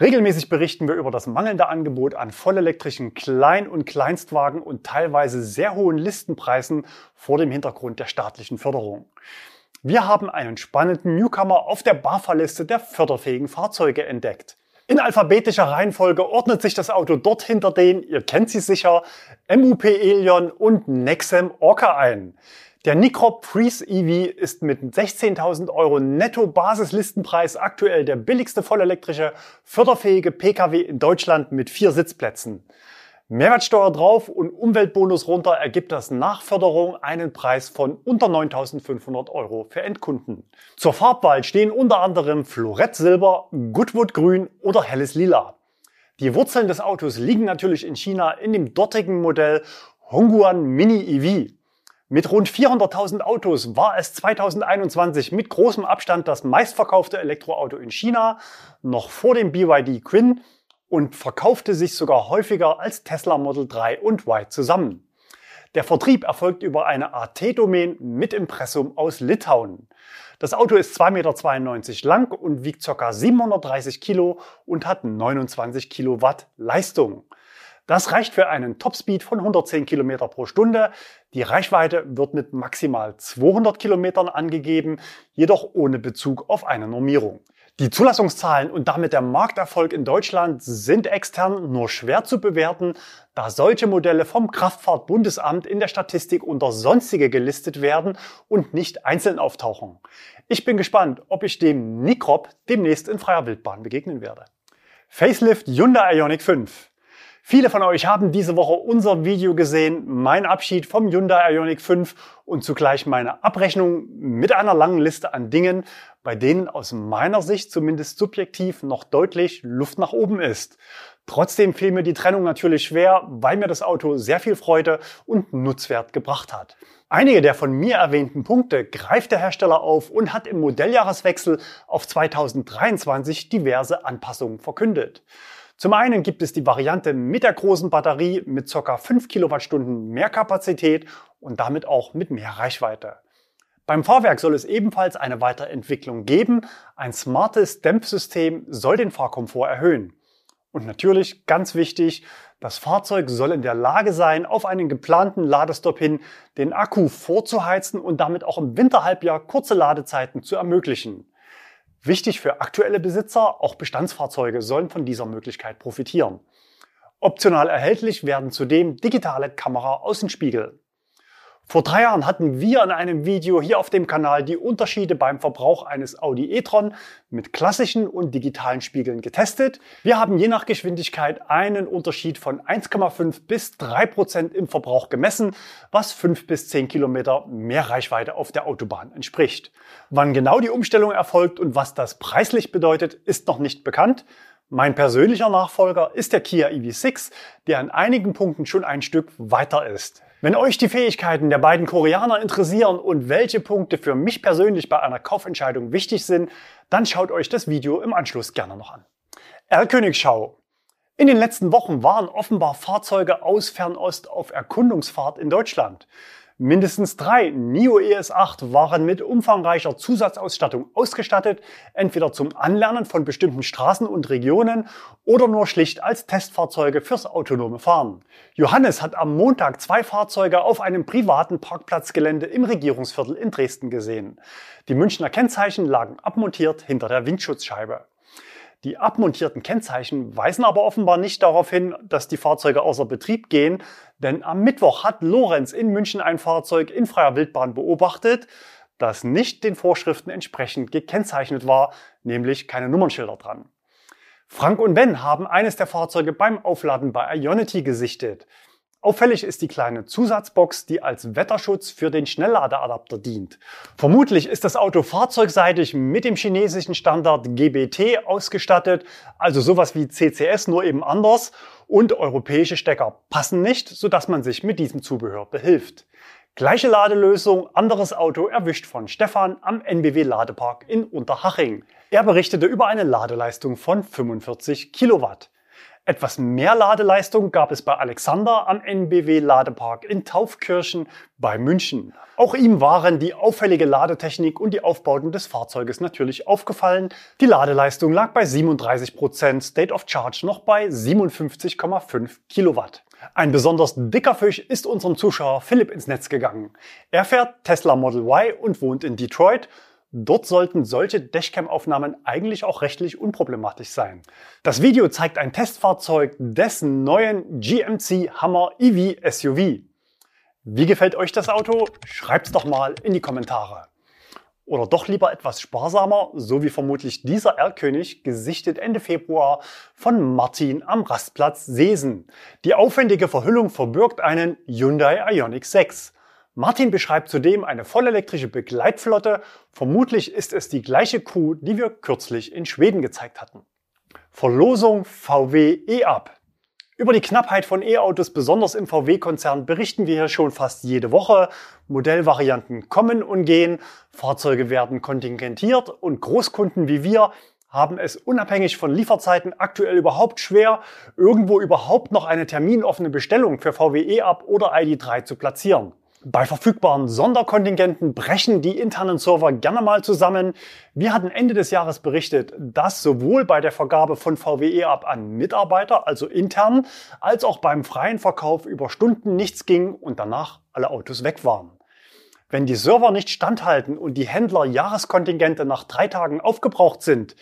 Regelmäßig 0.00 0.48
berichten 0.48 0.88
wir 0.88 0.96
über 0.96 1.10
das 1.10 1.26
mangelnde 1.26 1.68
Angebot 1.68 2.14
an 2.14 2.32
vollelektrischen 2.32 3.14
Klein- 3.14 3.68
und 3.68 3.84
Kleinstwagen 3.84 4.60
und 4.60 4.84
teilweise 4.84 5.42
sehr 5.42 5.76
hohen 5.76 5.98
Listenpreisen 5.98 6.86
vor 7.14 7.38
dem 7.38 7.50
Hintergrund 7.52 8.00
der 8.00 8.06
staatlichen 8.06 8.58
Förderung. 8.58 9.06
Wir 9.82 10.08
haben 10.08 10.30
einen 10.30 10.56
spannenden 10.56 11.16
Newcomer 11.16 11.66
auf 11.66 11.82
der 11.82 11.94
BAFA-Liste 11.94 12.64
der 12.64 12.80
förderfähigen 12.80 13.48
Fahrzeuge 13.48 14.04
entdeckt. 14.04 14.56
In 14.86 15.00
alphabetischer 15.00 15.64
Reihenfolge 15.64 16.28
ordnet 16.28 16.60
sich 16.60 16.74
das 16.74 16.90
Auto 16.90 17.16
dort 17.16 17.42
hinter 17.42 17.70
den, 17.70 18.02
ihr 18.02 18.20
kennt 18.20 18.50
sie 18.50 18.60
sicher, 18.60 19.02
MUP 19.48 19.84
Elion 19.84 20.50
und 20.50 20.88
Nexem 20.88 21.52
Orca 21.60 21.96
ein. 21.96 22.36
Der 22.84 22.94
Nicrop 22.94 23.46
Freeze 23.46 23.82
EV 23.88 24.30
ist 24.36 24.62
mit 24.62 24.82
16.000 24.82 25.70
Euro 25.70 26.00
Netto-Basislistenpreis 26.00 27.56
aktuell 27.56 28.04
der 28.04 28.16
billigste 28.16 28.62
vollelektrische, 28.62 29.32
förderfähige 29.62 30.30
Pkw 30.30 30.82
in 30.82 30.98
Deutschland 30.98 31.50
mit 31.50 31.70
vier 31.70 31.92
Sitzplätzen. 31.92 32.62
Mehrwertsteuer 33.28 33.90
drauf 33.90 34.28
und 34.28 34.50
Umweltbonus 34.50 35.28
runter 35.28 35.52
ergibt 35.52 35.92
das 35.92 36.10
nach 36.10 36.42
Förderung 36.42 36.96
einen 36.96 37.32
Preis 37.32 37.70
von 37.70 37.96
unter 38.04 38.26
9.500 38.26 39.30
Euro 39.30 39.64
für 39.70 39.80
Endkunden. 39.80 40.44
Zur 40.76 40.92
Farbwahl 40.92 41.42
stehen 41.42 41.70
unter 41.70 42.00
anderem 42.00 42.44
Florett 42.44 42.96
Silber, 42.96 43.48
Goodwood 43.72 44.12
Grün 44.12 44.50
oder 44.60 44.82
helles 44.82 45.14
Lila. 45.14 45.56
Die 46.20 46.34
Wurzeln 46.34 46.68
des 46.68 46.82
Autos 46.82 47.16
liegen 47.16 47.46
natürlich 47.46 47.86
in 47.86 47.96
China 47.96 48.32
in 48.32 48.52
dem 48.52 48.74
dortigen 48.74 49.22
Modell 49.22 49.62
Hongguan 50.10 50.64
Mini 50.64 51.00
EV. 51.00 51.54
Mit 52.14 52.30
rund 52.30 52.48
400.000 52.48 53.22
Autos 53.22 53.74
war 53.74 53.98
es 53.98 54.14
2021 54.14 55.32
mit 55.32 55.48
großem 55.48 55.84
Abstand 55.84 56.28
das 56.28 56.44
meistverkaufte 56.44 57.18
Elektroauto 57.18 57.76
in 57.76 57.90
China, 57.90 58.38
noch 58.82 59.10
vor 59.10 59.34
dem 59.34 59.50
BYD 59.50 60.04
Quinn 60.04 60.40
und 60.88 61.16
verkaufte 61.16 61.74
sich 61.74 61.96
sogar 61.96 62.28
häufiger 62.28 62.78
als 62.78 63.02
Tesla 63.02 63.36
Model 63.36 63.66
3 63.66 63.98
und 63.98 64.28
Y 64.28 64.48
zusammen. 64.48 65.08
Der 65.74 65.82
Vertrieb 65.82 66.22
erfolgt 66.22 66.62
über 66.62 66.86
eine 66.86 67.14
AT-Domain 67.14 67.96
mit 67.98 68.32
Impressum 68.32 68.96
aus 68.96 69.18
Litauen. 69.18 69.88
Das 70.38 70.54
Auto 70.54 70.76
ist 70.76 70.96
2,92 70.96 71.88
Meter 71.88 72.08
lang 72.08 72.30
und 72.30 72.62
wiegt 72.62 72.84
ca. 72.84 73.12
730 73.12 74.00
Kilo 74.00 74.38
und 74.66 74.86
hat 74.86 75.02
29 75.02 75.90
Kilowatt 75.90 76.46
Leistung. 76.56 77.24
Das 77.86 78.12
reicht 78.12 78.32
für 78.32 78.48
einen 78.48 78.78
Topspeed 78.78 79.22
von 79.22 79.40
110 79.40 79.84
Kilometer 79.84 80.28
pro 80.28 80.46
Stunde. 80.46 80.90
Die 81.34 81.42
Reichweite 81.42 82.04
wird 82.06 82.32
mit 82.32 82.54
maximal 82.54 83.16
200 83.18 83.78
Kilometern 83.78 84.28
angegeben, 84.28 85.00
jedoch 85.32 85.68
ohne 85.74 85.98
Bezug 85.98 86.48
auf 86.48 86.66
eine 86.66 86.88
Normierung. 86.88 87.40
Die 87.80 87.90
Zulassungszahlen 87.90 88.70
und 88.70 88.86
damit 88.86 89.12
der 89.12 89.20
Markterfolg 89.20 89.92
in 89.92 90.04
Deutschland 90.04 90.62
sind 90.62 91.08
extern 91.08 91.72
nur 91.72 91.88
schwer 91.88 92.22
zu 92.22 92.40
bewerten, 92.40 92.94
da 93.34 93.50
solche 93.50 93.88
Modelle 93.88 94.24
vom 94.24 94.52
Kraftfahrtbundesamt 94.52 95.66
in 95.66 95.80
der 95.80 95.88
Statistik 95.88 96.44
unter 96.44 96.70
sonstige 96.70 97.30
gelistet 97.30 97.82
werden 97.82 98.16
und 98.46 98.74
nicht 98.74 99.04
einzeln 99.04 99.40
auftauchen. 99.40 99.98
Ich 100.46 100.64
bin 100.64 100.76
gespannt, 100.76 101.22
ob 101.28 101.42
ich 101.42 101.58
dem 101.58 102.00
Nicrop 102.02 102.48
demnächst 102.68 103.08
in 103.08 103.18
freier 103.18 103.44
Wildbahn 103.44 103.82
begegnen 103.82 104.20
werde. 104.20 104.44
Facelift 105.08 105.66
Hyundai 105.66 106.14
Ioniq 106.14 106.42
5. 106.42 106.90
Viele 107.46 107.68
von 107.68 107.82
euch 107.82 108.06
haben 108.06 108.32
diese 108.32 108.56
Woche 108.56 108.72
unser 108.72 109.26
Video 109.26 109.54
gesehen, 109.54 110.04
mein 110.06 110.46
Abschied 110.46 110.86
vom 110.86 111.10
Hyundai 111.10 111.52
Ioniq 111.52 111.82
5 111.82 112.14
und 112.46 112.64
zugleich 112.64 113.04
meine 113.04 113.44
Abrechnung 113.44 114.06
mit 114.16 114.52
einer 114.52 114.72
langen 114.72 114.98
Liste 114.98 115.34
an 115.34 115.50
Dingen, 115.50 115.84
bei 116.22 116.36
denen 116.36 116.68
aus 116.68 116.92
meiner 116.94 117.42
Sicht 117.42 117.70
zumindest 117.70 118.16
subjektiv 118.16 118.82
noch 118.82 119.04
deutlich 119.04 119.60
Luft 119.62 119.98
nach 119.98 120.14
oben 120.14 120.40
ist. 120.40 120.78
Trotzdem 121.26 121.74
fiel 121.74 121.92
mir 121.92 122.02
die 122.02 122.14
Trennung 122.14 122.44
natürlich 122.44 122.84
schwer, 122.84 123.24
weil 123.28 123.58
mir 123.58 123.68
das 123.68 123.82
Auto 123.82 124.16
sehr 124.16 124.40
viel 124.40 124.56
Freude 124.56 124.98
und 125.26 125.52
Nutzwert 125.52 126.14
gebracht 126.14 126.54
hat. 126.54 126.78
Einige 127.10 127.42
der 127.42 127.52
von 127.52 127.72
mir 127.72 127.96
erwähnten 127.96 128.44
Punkte 128.44 128.86
greift 128.86 129.32
der 129.32 129.38
Hersteller 129.38 129.82
auf 129.82 130.08
und 130.08 130.32
hat 130.32 130.46
im 130.46 130.60
Modelljahreswechsel 130.60 131.60
auf 131.86 132.08
2023 132.08 133.50
diverse 133.50 134.06
Anpassungen 134.06 134.60
verkündet. 134.60 135.22
Zum 135.76 135.92
einen 135.92 136.22
gibt 136.22 136.42
es 136.42 136.52
die 136.52 136.66
Variante 136.66 137.12
mit 137.14 137.42
der 137.42 137.52
großen 137.52 137.90
Batterie 137.90 138.42
mit 138.46 138.72
ca. 138.72 138.96
5 138.96 139.28
Kilowattstunden 139.28 140.08
mehr 140.08 140.30
Kapazität 140.30 141.06
und 141.40 141.58
damit 141.60 141.86
auch 141.86 142.14
mit 142.14 142.30
mehr 142.30 142.50
Reichweite. 142.50 143.16
Beim 143.86 144.02
Fahrwerk 144.02 144.40
soll 144.40 144.54
es 144.54 144.64
ebenfalls 144.64 145.16
eine 145.16 145.40
Weiterentwicklung 145.40 146.24
geben. 146.24 146.62
Ein 146.96 147.12
smartes 147.12 147.82
Dämpfsystem 147.82 148.64
soll 148.68 148.96
den 148.96 149.10
Fahrkomfort 149.10 149.68
erhöhen. 149.68 150.14
Und 150.70 150.86
natürlich, 150.86 151.44
ganz 151.46 151.74
wichtig, 151.74 152.24
das 152.60 152.78
Fahrzeug 152.78 153.28
soll 153.28 153.52
in 153.52 153.62
der 153.62 153.74
Lage 153.74 154.12
sein, 154.12 154.46
auf 154.46 154.64
einen 154.64 154.88
geplanten 154.88 155.42
Ladestopp 155.42 155.98
hin 155.98 156.20
den 156.56 156.72
Akku 156.72 157.08
vorzuheizen 157.08 158.00
und 158.00 158.20
damit 158.20 158.42
auch 158.42 158.56
im 158.56 158.76
Winterhalbjahr 158.76 159.38
kurze 159.46 159.74
Ladezeiten 159.74 160.42
zu 160.42 160.56
ermöglichen. 160.56 161.30
Wichtig 162.06 162.40
für 162.40 162.60
aktuelle 162.60 163.00
Besitzer, 163.00 163.62
auch 163.62 163.76
Bestandsfahrzeuge 163.76 164.60
sollen 164.60 164.90
von 164.90 165.06
dieser 165.06 165.24
Möglichkeit 165.24 165.78
profitieren. 165.78 166.40
Optional 167.18 167.70
erhältlich 167.70 168.24
werden 168.24 168.50
zudem 168.50 168.98
digitale 168.98 169.48
Kamera-Außenspiegel. 169.48 170.83
Vor 171.66 171.82
drei 171.82 172.02
Jahren 172.02 172.26
hatten 172.26 172.60
wir 172.60 172.82
in 172.82 172.90
einem 172.90 173.24
Video 173.24 173.60
hier 173.60 173.78
auf 173.78 173.88
dem 173.88 174.06
Kanal 174.06 174.44
die 174.44 174.56
Unterschiede 174.56 175.14
beim 175.14 175.40
Verbrauch 175.40 175.84
eines 175.84 176.20
Audi 176.20 176.52
e-tron 176.52 176.94
mit 177.30 177.52
klassischen 177.52 178.06
und 178.06 178.34
digitalen 178.34 178.82
Spiegeln 178.82 179.22
getestet. 179.22 179.80
Wir 180.02 180.20
haben 180.20 180.38
je 180.38 180.48
nach 180.48 180.66
Geschwindigkeit 180.66 181.50
einen 181.50 181.86
Unterschied 181.86 182.36
von 182.36 182.60
1,5 182.60 183.46
bis 183.48 183.76
3 183.78 184.06
Prozent 184.06 184.54
im 184.54 184.68
Verbrauch 184.68 185.08
gemessen, 185.08 185.56
was 185.90 186.12
5 186.12 186.46
bis 186.46 186.68
10 186.68 186.88
Kilometer 186.88 187.46
mehr 187.46 187.88
Reichweite 187.88 188.34
auf 188.34 188.52
der 188.52 188.66
Autobahn 188.66 189.12
entspricht. 189.12 189.72
Wann 190.10 190.34
genau 190.34 190.60
die 190.60 190.70
Umstellung 190.70 191.12
erfolgt 191.12 191.58
und 191.58 191.74
was 191.74 191.94
das 191.94 192.18
preislich 192.18 192.72
bedeutet, 192.72 193.14
ist 193.14 193.48
noch 193.48 193.58
nicht 193.58 193.84
bekannt. 193.84 194.26
Mein 194.68 194.94
persönlicher 194.94 195.48
Nachfolger 195.48 196.10
ist 196.14 196.32
der 196.32 196.40
Kia 196.40 196.68
EV6, 196.68 197.30
der 197.66 197.78
an 197.78 197.90
einigen 197.90 198.32
Punkten 198.32 198.66
schon 198.66 198.84
ein 198.84 199.02
Stück 199.02 199.32
weiter 199.38 199.86
ist. 199.86 200.23
Wenn 200.44 200.56
euch 200.56 200.76
die 200.76 200.90
Fähigkeiten 200.90 201.48
der 201.48 201.56
beiden 201.56 201.86
Koreaner 201.86 202.42
interessieren 202.42 202.98
und 202.98 203.30
welche 203.30 203.60
Punkte 203.60 203.96
für 203.96 204.14
mich 204.14 204.42
persönlich 204.42 204.90
bei 204.90 205.00
einer 205.00 205.18
Kaufentscheidung 205.18 205.90
wichtig 205.90 206.26
sind, 206.26 206.50
dann 206.90 207.06
schaut 207.06 207.30
euch 207.30 207.48
das 207.48 207.66
Video 207.66 208.02
im 208.02 208.12
Anschluss 208.12 208.52
gerne 208.52 208.76
noch 208.76 208.90
an. 208.90 209.06
Erlkönigschau. 209.68 210.58
In 211.16 211.28
den 211.28 211.38
letzten 211.38 211.72
Wochen 211.72 212.02
waren 212.02 212.28
offenbar 212.28 212.74
Fahrzeuge 212.74 213.42
aus 213.42 213.70
Fernost 213.70 214.28
auf 214.28 214.50
Erkundungsfahrt 214.50 215.38
in 215.38 215.48
Deutschland. 215.48 216.06
Mindestens 216.56 217.16
drei 217.16 217.50
NIO 217.50 217.98
ES8 217.98 218.72
waren 218.72 219.04
mit 219.04 219.20
umfangreicher 219.20 219.96
Zusatzausstattung 219.96 220.88
ausgestattet, 220.94 221.60
entweder 221.94 222.32
zum 222.32 222.54
Anlernen 222.54 223.06
von 223.06 223.24
bestimmten 223.24 223.64
Straßen 223.64 224.06
und 224.06 224.30
Regionen 224.30 224.88
oder 225.24 225.48
nur 225.48 225.66
schlicht 225.66 226.00
als 226.00 226.26
Testfahrzeuge 226.26 227.00
fürs 227.00 227.26
autonome 227.26 227.80
Fahren. 227.80 228.24
Johannes 228.54 229.02
hat 229.02 229.16
am 229.16 229.36
Montag 229.36 229.80
zwei 229.80 230.04
Fahrzeuge 230.04 230.62
auf 230.62 230.80
einem 230.80 231.04
privaten 231.04 231.58
Parkplatzgelände 231.58 232.46
im 232.46 232.62
Regierungsviertel 232.62 233.34
in 233.34 233.50
Dresden 233.50 233.90
gesehen. 233.90 234.40
Die 234.86 234.94
Münchner 234.94 235.30
Kennzeichen 235.30 235.86
lagen 235.86 236.18
abmontiert 236.22 236.82
hinter 236.82 237.08
der 237.08 237.26
Windschutzscheibe. 237.26 238.06
Die 238.84 238.98
abmontierten 238.98 239.62
Kennzeichen 239.62 240.36
weisen 240.36 240.62
aber 240.62 240.82
offenbar 240.82 241.16
nicht 241.16 241.42
darauf 241.42 241.70
hin, 241.70 241.94
dass 242.02 242.28
die 242.28 242.36
Fahrzeuge 242.36 242.82
außer 242.82 243.06
Betrieb 243.06 243.48
gehen, 243.48 243.82
denn 244.18 244.44
am 244.44 244.60
Mittwoch 244.60 245.04
hat 245.04 245.22
Lorenz 245.22 245.72
in 245.72 245.88
München 245.88 246.20
ein 246.20 246.36
Fahrzeug 246.38 246.90
in 246.90 247.06
freier 247.06 247.34
Wildbahn 247.34 247.72
beobachtet, 247.72 248.46
das 248.98 249.24
nicht 249.24 249.64
den 249.64 249.74
Vorschriften 249.74 250.28
entsprechend 250.28 250.92
gekennzeichnet 250.92 251.66
war, 251.66 251.94
nämlich 252.22 252.68
keine 252.68 252.90
Nummernschilder 252.90 253.38
dran. 253.38 253.70
Frank 254.46 254.78
und 254.78 254.92
Ben 254.92 255.22
haben 255.22 255.46
eines 255.46 255.76
der 255.76 255.86
Fahrzeuge 255.86 256.34
beim 256.34 256.62
Aufladen 256.62 257.12
bei 257.12 257.34
Ionity 257.34 257.82
gesichtet. 257.82 258.46
Auffällig 259.04 259.44
ist 259.44 259.60
die 259.60 259.68
kleine 259.68 260.06
Zusatzbox, 260.06 260.86
die 260.86 261.02
als 261.02 261.36
Wetterschutz 261.36 261.90
für 261.90 262.10
den 262.10 262.24
Schnellladeadapter 262.24 263.18
dient. 263.18 263.58
Vermutlich 263.98 264.48
ist 264.48 264.64
das 264.64 264.76
Auto 264.76 265.02
fahrzeugseitig 265.02 265.92
mit 265.92 266.24
dem 266.24 266.36
chinesischen 266.36 266.94
Standard 266.94 267.54
GBT 267.54 268.24
ausgestattet, 268.24 269.04
also 269.36 269.60
sowas 269.60 269.94
wie 269.94 270.08
CCS 270.08 270.68
nur 270.68 270.84
eben 270.84 271.04
anders 271.04 271.52
und 271.86 272.14
europäische 272.14 272.78
Stecker 272.78 273.20
passen 273.28 273.60
nicht, 273.60 273.90
sodass 273.90 274.28
man 274.28 274.42
sich 274.42 274.62
mit 274.62 274.78
diesem 274.78 275.02
Zubehör 275.02 275.44
behilft. 275.44 276.06
Gleiche 276.54 276.88
Ladelösung, 276.88 277.68
anderes 277.74 278.14
Auto 278.14 278.46
erwischt 278.46 278.86
von 278.86 279.06
Stefan 279.06 279.58
am 279.60 279.82
NBW 279.82 280.22
Ladepark 280.22 280.86
in 280.88 281.04
Unterhaching. 281.04 281.84
Er 282.08 282.22
berichtete 282.22 282.64
über 282.64 282.86
eine 282.86 283.02
Ladeleistung 283.02 283.76
von 283.76 284.02
45 284.02 284.94
Kilowatt. 284.94 285.50
Etwas 286.06 286.36
mehr 286.36 286.74
Ladeleistung 286.74 287.50
gab 287.50 287.72
es 287.72 287.80
bei 287.80 287.94
Alexander 287.94 288.68
am 288.68 288.82
NBW 288.82 289.38
Ladepark 289.38 290.04
in 290.04 290.26
Taufkirchen 290.26 291.08
bei 291.38 291.56
München. 291.56 292.12
Auch 292.36 292.54
ihm 292.54 292.82
waren 292.82 293.18
die 293.18 293.32
auffällige 293.32 293.86
Ladetechnik 293.86 294.60
und 294.60 294.74
die 294.74 294.84
Aufbauten 294.84 295.32
des 295.32 295.46
Fahrzeuges 295.46 296.02
natürlich 296.02 296.46
aufgefallen. 296.46 297.08
Die 297.40 297.46
Ladeleistung 297.46 298.12
lag 298.12 298.34
bei 298.34 298.42
37%, 298.42 299.16
Prozent, 299.16 299.64
State 299.64 299.94
of 299.94 300.04
Charge 300.06 300.44
noch 300.44 300.60
bei 300.60 300.88
57,5 300.88 302.32
Kilowatt. 302.50 303.02
Ein 303.32 303.50
besonders 303.50 303.94
dicker 303.96 304.34
Fisch 304.34 304.58
ist 304.58 304.86
unserem 304.86 305.16
Zuschauer 305.16 305.62
Philipp 305.62 305.90
ins 305.90 306.06
Netz 306.06 306.28
gegangen. 306.28 306.74
Er 307.12 307.24
fährt 307.24 307.64
Tesla 307.64 307.96
Model 307.96 308.26
Y 308.26 308.52
und 308.60 308.82
wohnt 308.82 309.04
in 309.04 309.16
Detroit 309.16 309.70
Dort 310.16 310.46
sollten 310.46 310.84
solche 310.84 311.20
Dashcam-Aufnahmen 311.20 312.14
eigentlich 312.22 312.62
auch 312.62 312.82
rechtlich 312.82 313.20
unproblematisch 313.20 313.88
sein. 313.88 314.22
Das 314.62 314.80
Video 314.80 315.08
zeigt 315.08 315.38
ein 315.38 315.52
Testfahrzeug 315.52 316.36
des 316.38 316.82
neuen 316.82 317.60
GMC 317.60 318.30
Hammer 318.30 318.70
EV 318.78 319.16
SUV. 319.28 319.80
Wie 320.62 320.86
gefällt 320.86 321.16
euch 321.16 321.32
das 321.32 321.48
Auto? 321.48 321.88
Schreibt's 322.04 322.52
doch 322.52 322.64
mal 322.64 322.94
in 323.02 323.12
die 323.12 323.20
Kommentare. 323.20 323.88
Oder 324.66 324.86
doch 324.86 325.08
lieber 325.08 325.32
etwas 325.32 325.60
sparsamer, 325.60 326.30
so 326.34 326.62
wie 326.62 326.70
vermutlich 326.70 327.22
dieser 327.22 327.58
Erlkönig, 327.58 328.22
gesichtet 328.22 328.78
Ende 328.78 329.00
Februar 329.00 329.62
von 329.96 330.36
Martin 330.36 330.84
am 330.86 331.02
Rastplatz 331.02 331.66
Seesen. 331.66 332.28
Die 332.64 332.74
aufwendige 332.74 333.26
Verhüllung 333.26 333.68
verbirgt 333.68 334.20
einen 334.20 334.58
Hyundai 334.68 335.34
Ioniq 335.34 335.64
6. 335.64 336.12
Martin 336.56 336.92
beschreibt 336.92 337.28
zudem 337.28 337.64
eine 337.64 337.84
vollelektrische 337.84 338.46
Begleitflotte. 338.46 339.42
Vermutlich 339.72 340.32
ist 340.32 340.52
es 340.52 340.68
die 340.68 340.82
gleiche 340.82 341.20
Kuh, 341.20 341.54
die 341.54 341.76
wir 341.76 341.90
kürzlich 341.90 342.52
in 342.54 342.64
Schweden 342.64 343.02
gezeigt 343.02 343.40
hatten. 343.40 343.62
Verlosung 344.30 345.04
VW 345.04 345.80
E-Up. 345.88 346.30
Über 346.96 347.12
die 347.12 347.20
Knappheit 347.20 347.64
von 347.64 347.82
E-Autos, 347.82 348.32
besonders 348.32 348.76
im 348.76 348.86
VW-Konzern, 348.86 349.66
berichten 349.66 350.06
wir 350.06 350.14
hier 350.14 350.28
schon 350.28 350.52
fast 350.52 350.84
jede 350.84 351.10
Woche. 351.10 351.48
Modellvarianten 351.88 352.88
kommen 352.88 353.24
und 353.24 353.46
gehen, 353.46 353.80
Fahrzeuge 354.12 354.70
werden 354.70 355.02
kontingentiert 355.02 355.88
und 355.88 356.20
Großkunden 356.20 356.86
wie 356.86 357.02
wir 357.02 357.32
haben 357.68 357.98
es 357.98 358.14
unabhängig 358.14 358.76
von 358.76 358.94
Lieferzeiten 358.94 359.52
aktuell 359.58 359.96
überhaupt 359.96 360.38
schwer, 360.38 360.78
irgendwo 361.16 361.60
überhaupt 361.60 362.12
noch 362.12 362.24
eine 362.24 362.46
terminoffene 362.46 363.10
Bestellung 363.10 363.60
für 363.60 363.72
VW 363.72 364.00
E-Up 364.00 364.44
oder 364.46 364.72
ID3 364.74 365.24
zu 365.24 365.34
platzieren. 365.34 365.92
Bei 366.26 366.46
verfügbaren 366.46 367.06
Sonderkontingenten 367.06 368.14
brechen 368.14 368.62
die 368.62 368.78
internen 368.78 369.18
Server 369.18 369.52
gerne 369.52 369.82
mal 369.82 370.02
zusammen. 370.02 370.54
Wir 370.94 371.12
hatten 371.12 371.30
Ende 371.30 371.52
des 371.52 371.70
Jahres 371.70 371.98
berichtet, 371.98 372.54
dass 372.58 373.02
sowohl 373.02 373.44
bei 373.44 373.60
der 373.60 373.72
Vergabe 373.72 374.16
von 374.16 374.38
VWE 374.38 374.86
ab 374.86 375.04
an 375.06 375.32
Mitarbeiter, 375.32 376.08
also 376.08 376.26
intern, 376.26 376.86
als 377.20 377.44
auch 377.44 377.58
beim 377.58 377.84
freien 377.84 378.18
Verkauf 378.18 378.64
über 378.64 378.88
Stunden 378.88 379.36
nichts 379.36 379.66
ging 379.66 379.92
und 379.92 380.18
danach 380.18 380.60
alle 380.72 380.88
Autos 380.90 381.24
weg 381.24 381.44
waren. 381.44 381.72
Wenn 382.48 382.64
die 382.64 382.76
Server 382.76 383.10
nicht 383.10 383.28
standhalten 383.28 383.98
und 383.98 384.14
die 384.14 384.26
Händler 384.26 384.64
Jahreskontingente 384.64 385.66
nach 385.66 385.84
drei 385.84 386.08
Tagen 386.08 386.40
aufgebraucht 386.40 387.02
sind, 387.02 387.36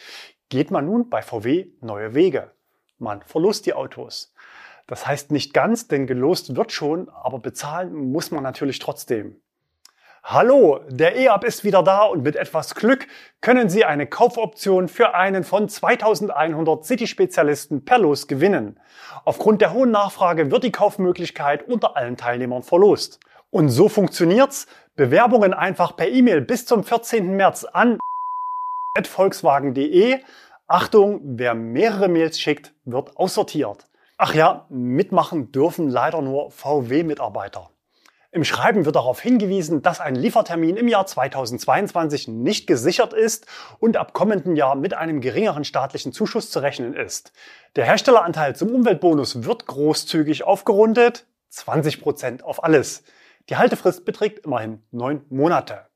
geht 0.48 0.72
man 0.72 0.86
nun 0.86 1.08
bei 1.08 1.22
VW 1.22 1.68
neue 1.80 2.14
Wege. 2.16 2.50
Man 2.98 3.22
verlust 3.22 3.64
die 3.66 3.74
Autos. 3.74 4.31
Das 4.86 5.06
heißt 5.06 5.30
nicht 5.30 5.54
ganz, 5.54 5.88
denn 5.88 6.06
gelost 6.06 6.56
wird 6.56 6.72
schon, 6.72 7.08
aber 7.08 7.38
bezahlen 7.38 7.94
muss 7.94 8.30
man 8.30 8.42
natürlich 8.42 8.78
trotzdem. 8.78 9.36
Hallo, 10.24 10.78
der 10.88 11.16
E-Up 11.16 11.42
ist 11.42 11.64
wieder 11.64 11.82
da 11.82 12.04
und 12.04 12.22
mit 12.22 12.36
etwas 12.36 12.76
Glück 12.76 13.08
können 13.40 13.68
Sie 13.68 13.84
eine 13.84 14.06
Kaufoption 14.06 14.86
für 14.86 15.14
einen 15.14 15.42
von 15.42 15.68
2100 15.68 16.84
City-Spezialisten 16.84 17.84
per 17.84 17.98
Los 17.98 18.28
gewinnen. 18.28 18.78
Aufgrund 19.24 19.60
der 19.60 19.72
hohen 19.72 19.90
Nachfrage 19.90 20.52
wird 20.52 20.62
die 20.62 20.70
Kaufmöglichkeit 20.70 21.66
unter 21.66 21.96
allen 21.96 22.16
Teilnehmern 22.16 22.62
verlost. 22.62 23.18
Und 23.50 23.68
so 23.68 23.88
funktioniert's. 23.88 24.68
Bewerbungen 24.94 25.54
einfach 25.54 25.96
per 25.96 26.08
E-Mail 26.08 26.40
bis 26.40 26.66
zum 26.66 26.84
14. 26.84 27.34
März 27.34 27.64
an 27.64 27.98
volkswagen.de. 29.02 30.20
Achtung, 30.68 31.20
wer 31.24 31.54
mehrere 31.54 32.08
Mails 32.08 32.38
schickt, 32.38 32.74
wird 32.84 33.16
aussortiert. 33.16 33.88
Ach 34.24 34.34
ja, 34.34 34.66
mitmachen 34.68 35.50
dürfen 35.50 35.88
leider 35.88 36.22
nur 36.22 36.52
VW-Mitarbeiter. 36.52 37.70
Im 38.30 38.44
Schreiben 38.44 38.84
wird 38.84 38.94
darauf 38.94 39.20
hingewiesen, 39.20 39.82
dass 39.82 39.98
ein 39.98 40.14
Liefertermin 40.14 40.76
im 40.76 40.86
Jahr 40.86 41.06
2022 41.06 42.28
nicht 42.28 42.68
gesichert 42.68 43.14
ist 43.14 43.46
und 43.80 43.96
ab 43.96 44.12
kommenden 44.12 44.54
Jahr 44.54 44.76
mit 44.76 44.94
einem 44.94 45.20
geringeren 45.20 45.64
staatlichen 45.64 46.12
Zuschuss 46.12 46.52
zu 46.52 46.60
rechnen 46.60 46.94
ist. 46.94 47.32
Der 47.74 47.84
Herstelleranteil 47.84 48.54
zum 48.54 48.72
Umweltbonus 48.72 49.42
wird 49.42 49.66
großzügig 49.66 50.44
aufgerundet, 50.44 51.26
20 51.48 52.00
Prozent 52.00 52.44
auf 52.44 52.62
alles. 52.62 53.02
Die 53.48 53.56
Haltefrist 53.56 54.04
beträgt 54.04 54.46
immerhin 54.46 54.84
neun 54.92 55.24
Monate. 55.30 55.88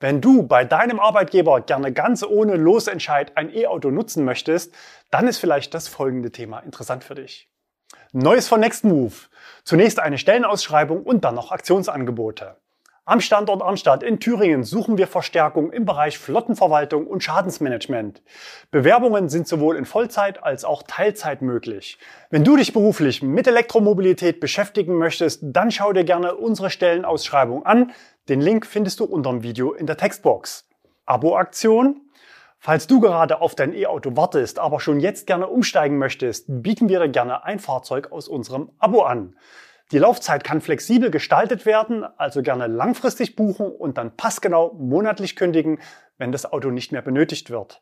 Wenn 0.00 0.20
du 0.20 0.42
bei 0.42 0.64
deinem 0.64 0.98
Arbeitgeber 0.98 1.60
gerne 1.60 1.92
ganz 1.92 2.24
ohne 2.24 2.56
Losentscheid 2.56 3.36
ein 3.36 3.54
E-Auto 3.54 3.92
nutzen 3.92 4.24
möchtest, 4.24 4.74
dann 5.12 5.28
ist 5.28 5.38
vielleicht 5.38 5.74
das 5.74 5.86
folgende 5.86 6.32
Thema 6.32 6.58
interessant 6.58 7.04
für 7.04 7.14
dich. 7.14 7.51
Neues 8.14 8.46
von 8.46 8.60
Nextmove. 8.60 9.30
Zunächst 9.64 9.98
eine 9.98 10.18
Stellenausschreibung 10.18 11.02
und 11.02 11.24
dann 11.24 11.34
noch 11.34 11.50
Aktionsangebote. 11.50 12.56
Am 13.06 13.22
Standort 13.22 13.62
Armstadt 13.62 14.02
in 14.02 14.20
Thüringen 14.20 14.64
suchen 14.64 14.98
wir 14.98 15.06
Verstärkung 15.06 15.72
im 15.72 15.86
Bereich 15.86 16.18
Flottenverwaltung 16.18 17.06
und 17.06 17.24
Schadensmanagement. 17.24 18.22
Bewerbungen 18.70 19.30
sind 19.30 19.48
sowohl 19.48 19.76
in 19.76 19.86
Vollzeit 19.86 20.42
als 20.42 20.66
auch 20.66 20.82
Teilzeit 20.82 21.40
möglich. 21.40 21.96
Wenn 22.28 22.44
du 22.44 22.54
dich 22.58 22.74
beruflich 22.74 23.22
mit 23.22 23.46
Elektromobilität 23.46 24.40
beschäftigen 24.40 24.98
möchtest, 24.98 25.40
dann 25.44 25.70
schau 25.70 25.94
dir 25.94 26.04
gerne 26.04 26.34
unsere 26.34 26.68
Stellenausschreibung 26.68 27.64
an. 27.64 27.92
Den 28.28 28.42
Link 28.42 28.66
findest 28.66 29.00
du 29.00 29.04
unter 29.04 29.30
dem 29.30 29.42
Video 29.42 29.72
in 29.72 29.86
der 29.86 29.96
Textbox. 29.96 30.68
Abo-Aktion? 31.06 32.02
Falls 32.64 32.86
du 32.86 33.00
gerade 33.00 33.40
auf 33.40 33.56
dein 33.56 33.74
E-Auto 33.74 34.16
wartest, 34.16 34.60
aber 34.60 34.78
schon 34.78 35.00
jetzt 35.00 35.26
gerne 35.26 35.48
umsteigen 35.48 35.98
möchtest, 35.98 36.44
bieten 36.46 36.88
wir 36.88 37.00
dir 37.00 37.08
gerne 37.08 37.42
ein 37.42 37.58
Fahrzeug 37.58 38.12
aus 38.12 38.28
unserem 38.28 38.70
Abo 38.78 39.02
an. 39.02 39.34
Die 39.90 39.98
Laufzeit 39.98 40.44
kann 40.44 40.60
flexibel 40.60 41.10
gestaltet 41.10 41.66
werden, 41.66 42.04
also 42.18 42.40
gerne 42.40 42.68
langfristig 42.68 43.34
buchen 43.34 43.66
und 43.66 43.98
dann 43.98 44.16
passgenau 44.16 44.74
monatlich 44.74 45.34
kündigen, 45.34 45.80
wenn 46.18 46.30
das 46.30 46.52
Auto 46.52 46.70
nicht 46.70 46.92
mehr 46.92 47.02
benötigt 47.02 47.50
wird. 47.50 47.80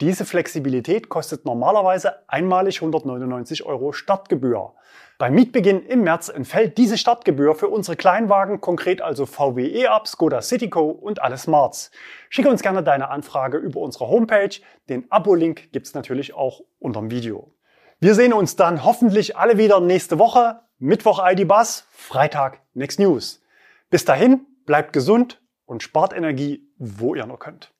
Diese 0.00 0.24
Flexibilität 0.24 1.08
kostet 1.08 1.44
normalerweise 1.44 2.28
einmalig 2.28 2.78
199 2.78 3.64
Euro 3.64 3.92
Startgebühr. 3.92 4.74
Beim 5.18 5.34
Mietbeginn 5.34 5.86
im 5.86 6.02
März 6.02 6.28
entfällt 6.28 6.76
diese 6.78 6.98
Startgebühr 6.98 7.54
für 7.54 7.68
unsere 7.68 7.96
Kleinwagen, 7.96 8.60
konkret 8.60 9.00
also 9.00 9.24
VW 9.24 9.64
E-Up, 9.66 10.08
Skoda 10.08 10.42
Citico 10.42 10.90
und 10.90 11.22
alle 11.22 11.38
Smarts. 11.38 11.92
Schicke 12.28 12.50
uns 12.50 12.62
gerne 12.62 12.82
deine 12.82 13.08
Anfrage 13.08 13.58
über 13.58 13.80
unsere 13.80 14.08
Homepage. 14.08 14.56
Den 14.88 15.06
Abo-Link 15.12 15.70
gibt's 15.70 15.94
natürlich 15.94 16.34
auch 16.34 16.62
unter 16.80 16.98
dem 16.98 17.12
Video. 17.12 17.54
Wir 18.00 18.16
sehen 18.16 18.32
uns 18.32 18.56
dann 18.56 18.84
hoffentlich 18.84 19.36
alle 19.36 19.58
wieder 19.58 19.78
nächste 19.78 20.18
Woche. 20.18 20.60
Mittwoch 20.78 21.24
ID 21.24 21.46
Bus, 21.46 21.86
Freitag 21.90 22.60
Next 22.74 22.98
News. 22.98 23.40
Bis 23.90 24.04
dahin, 24.04 24.44
bleibt 24.66 24.92
gesund 24.92 25.40
und 25.66 25.84
spart 25.84 26.12
Energie, 26.12 26.68
wo 26.78 27.14
ihr 27.14 27.26
nur 27.26 27.38
könnt. 27.38 27.73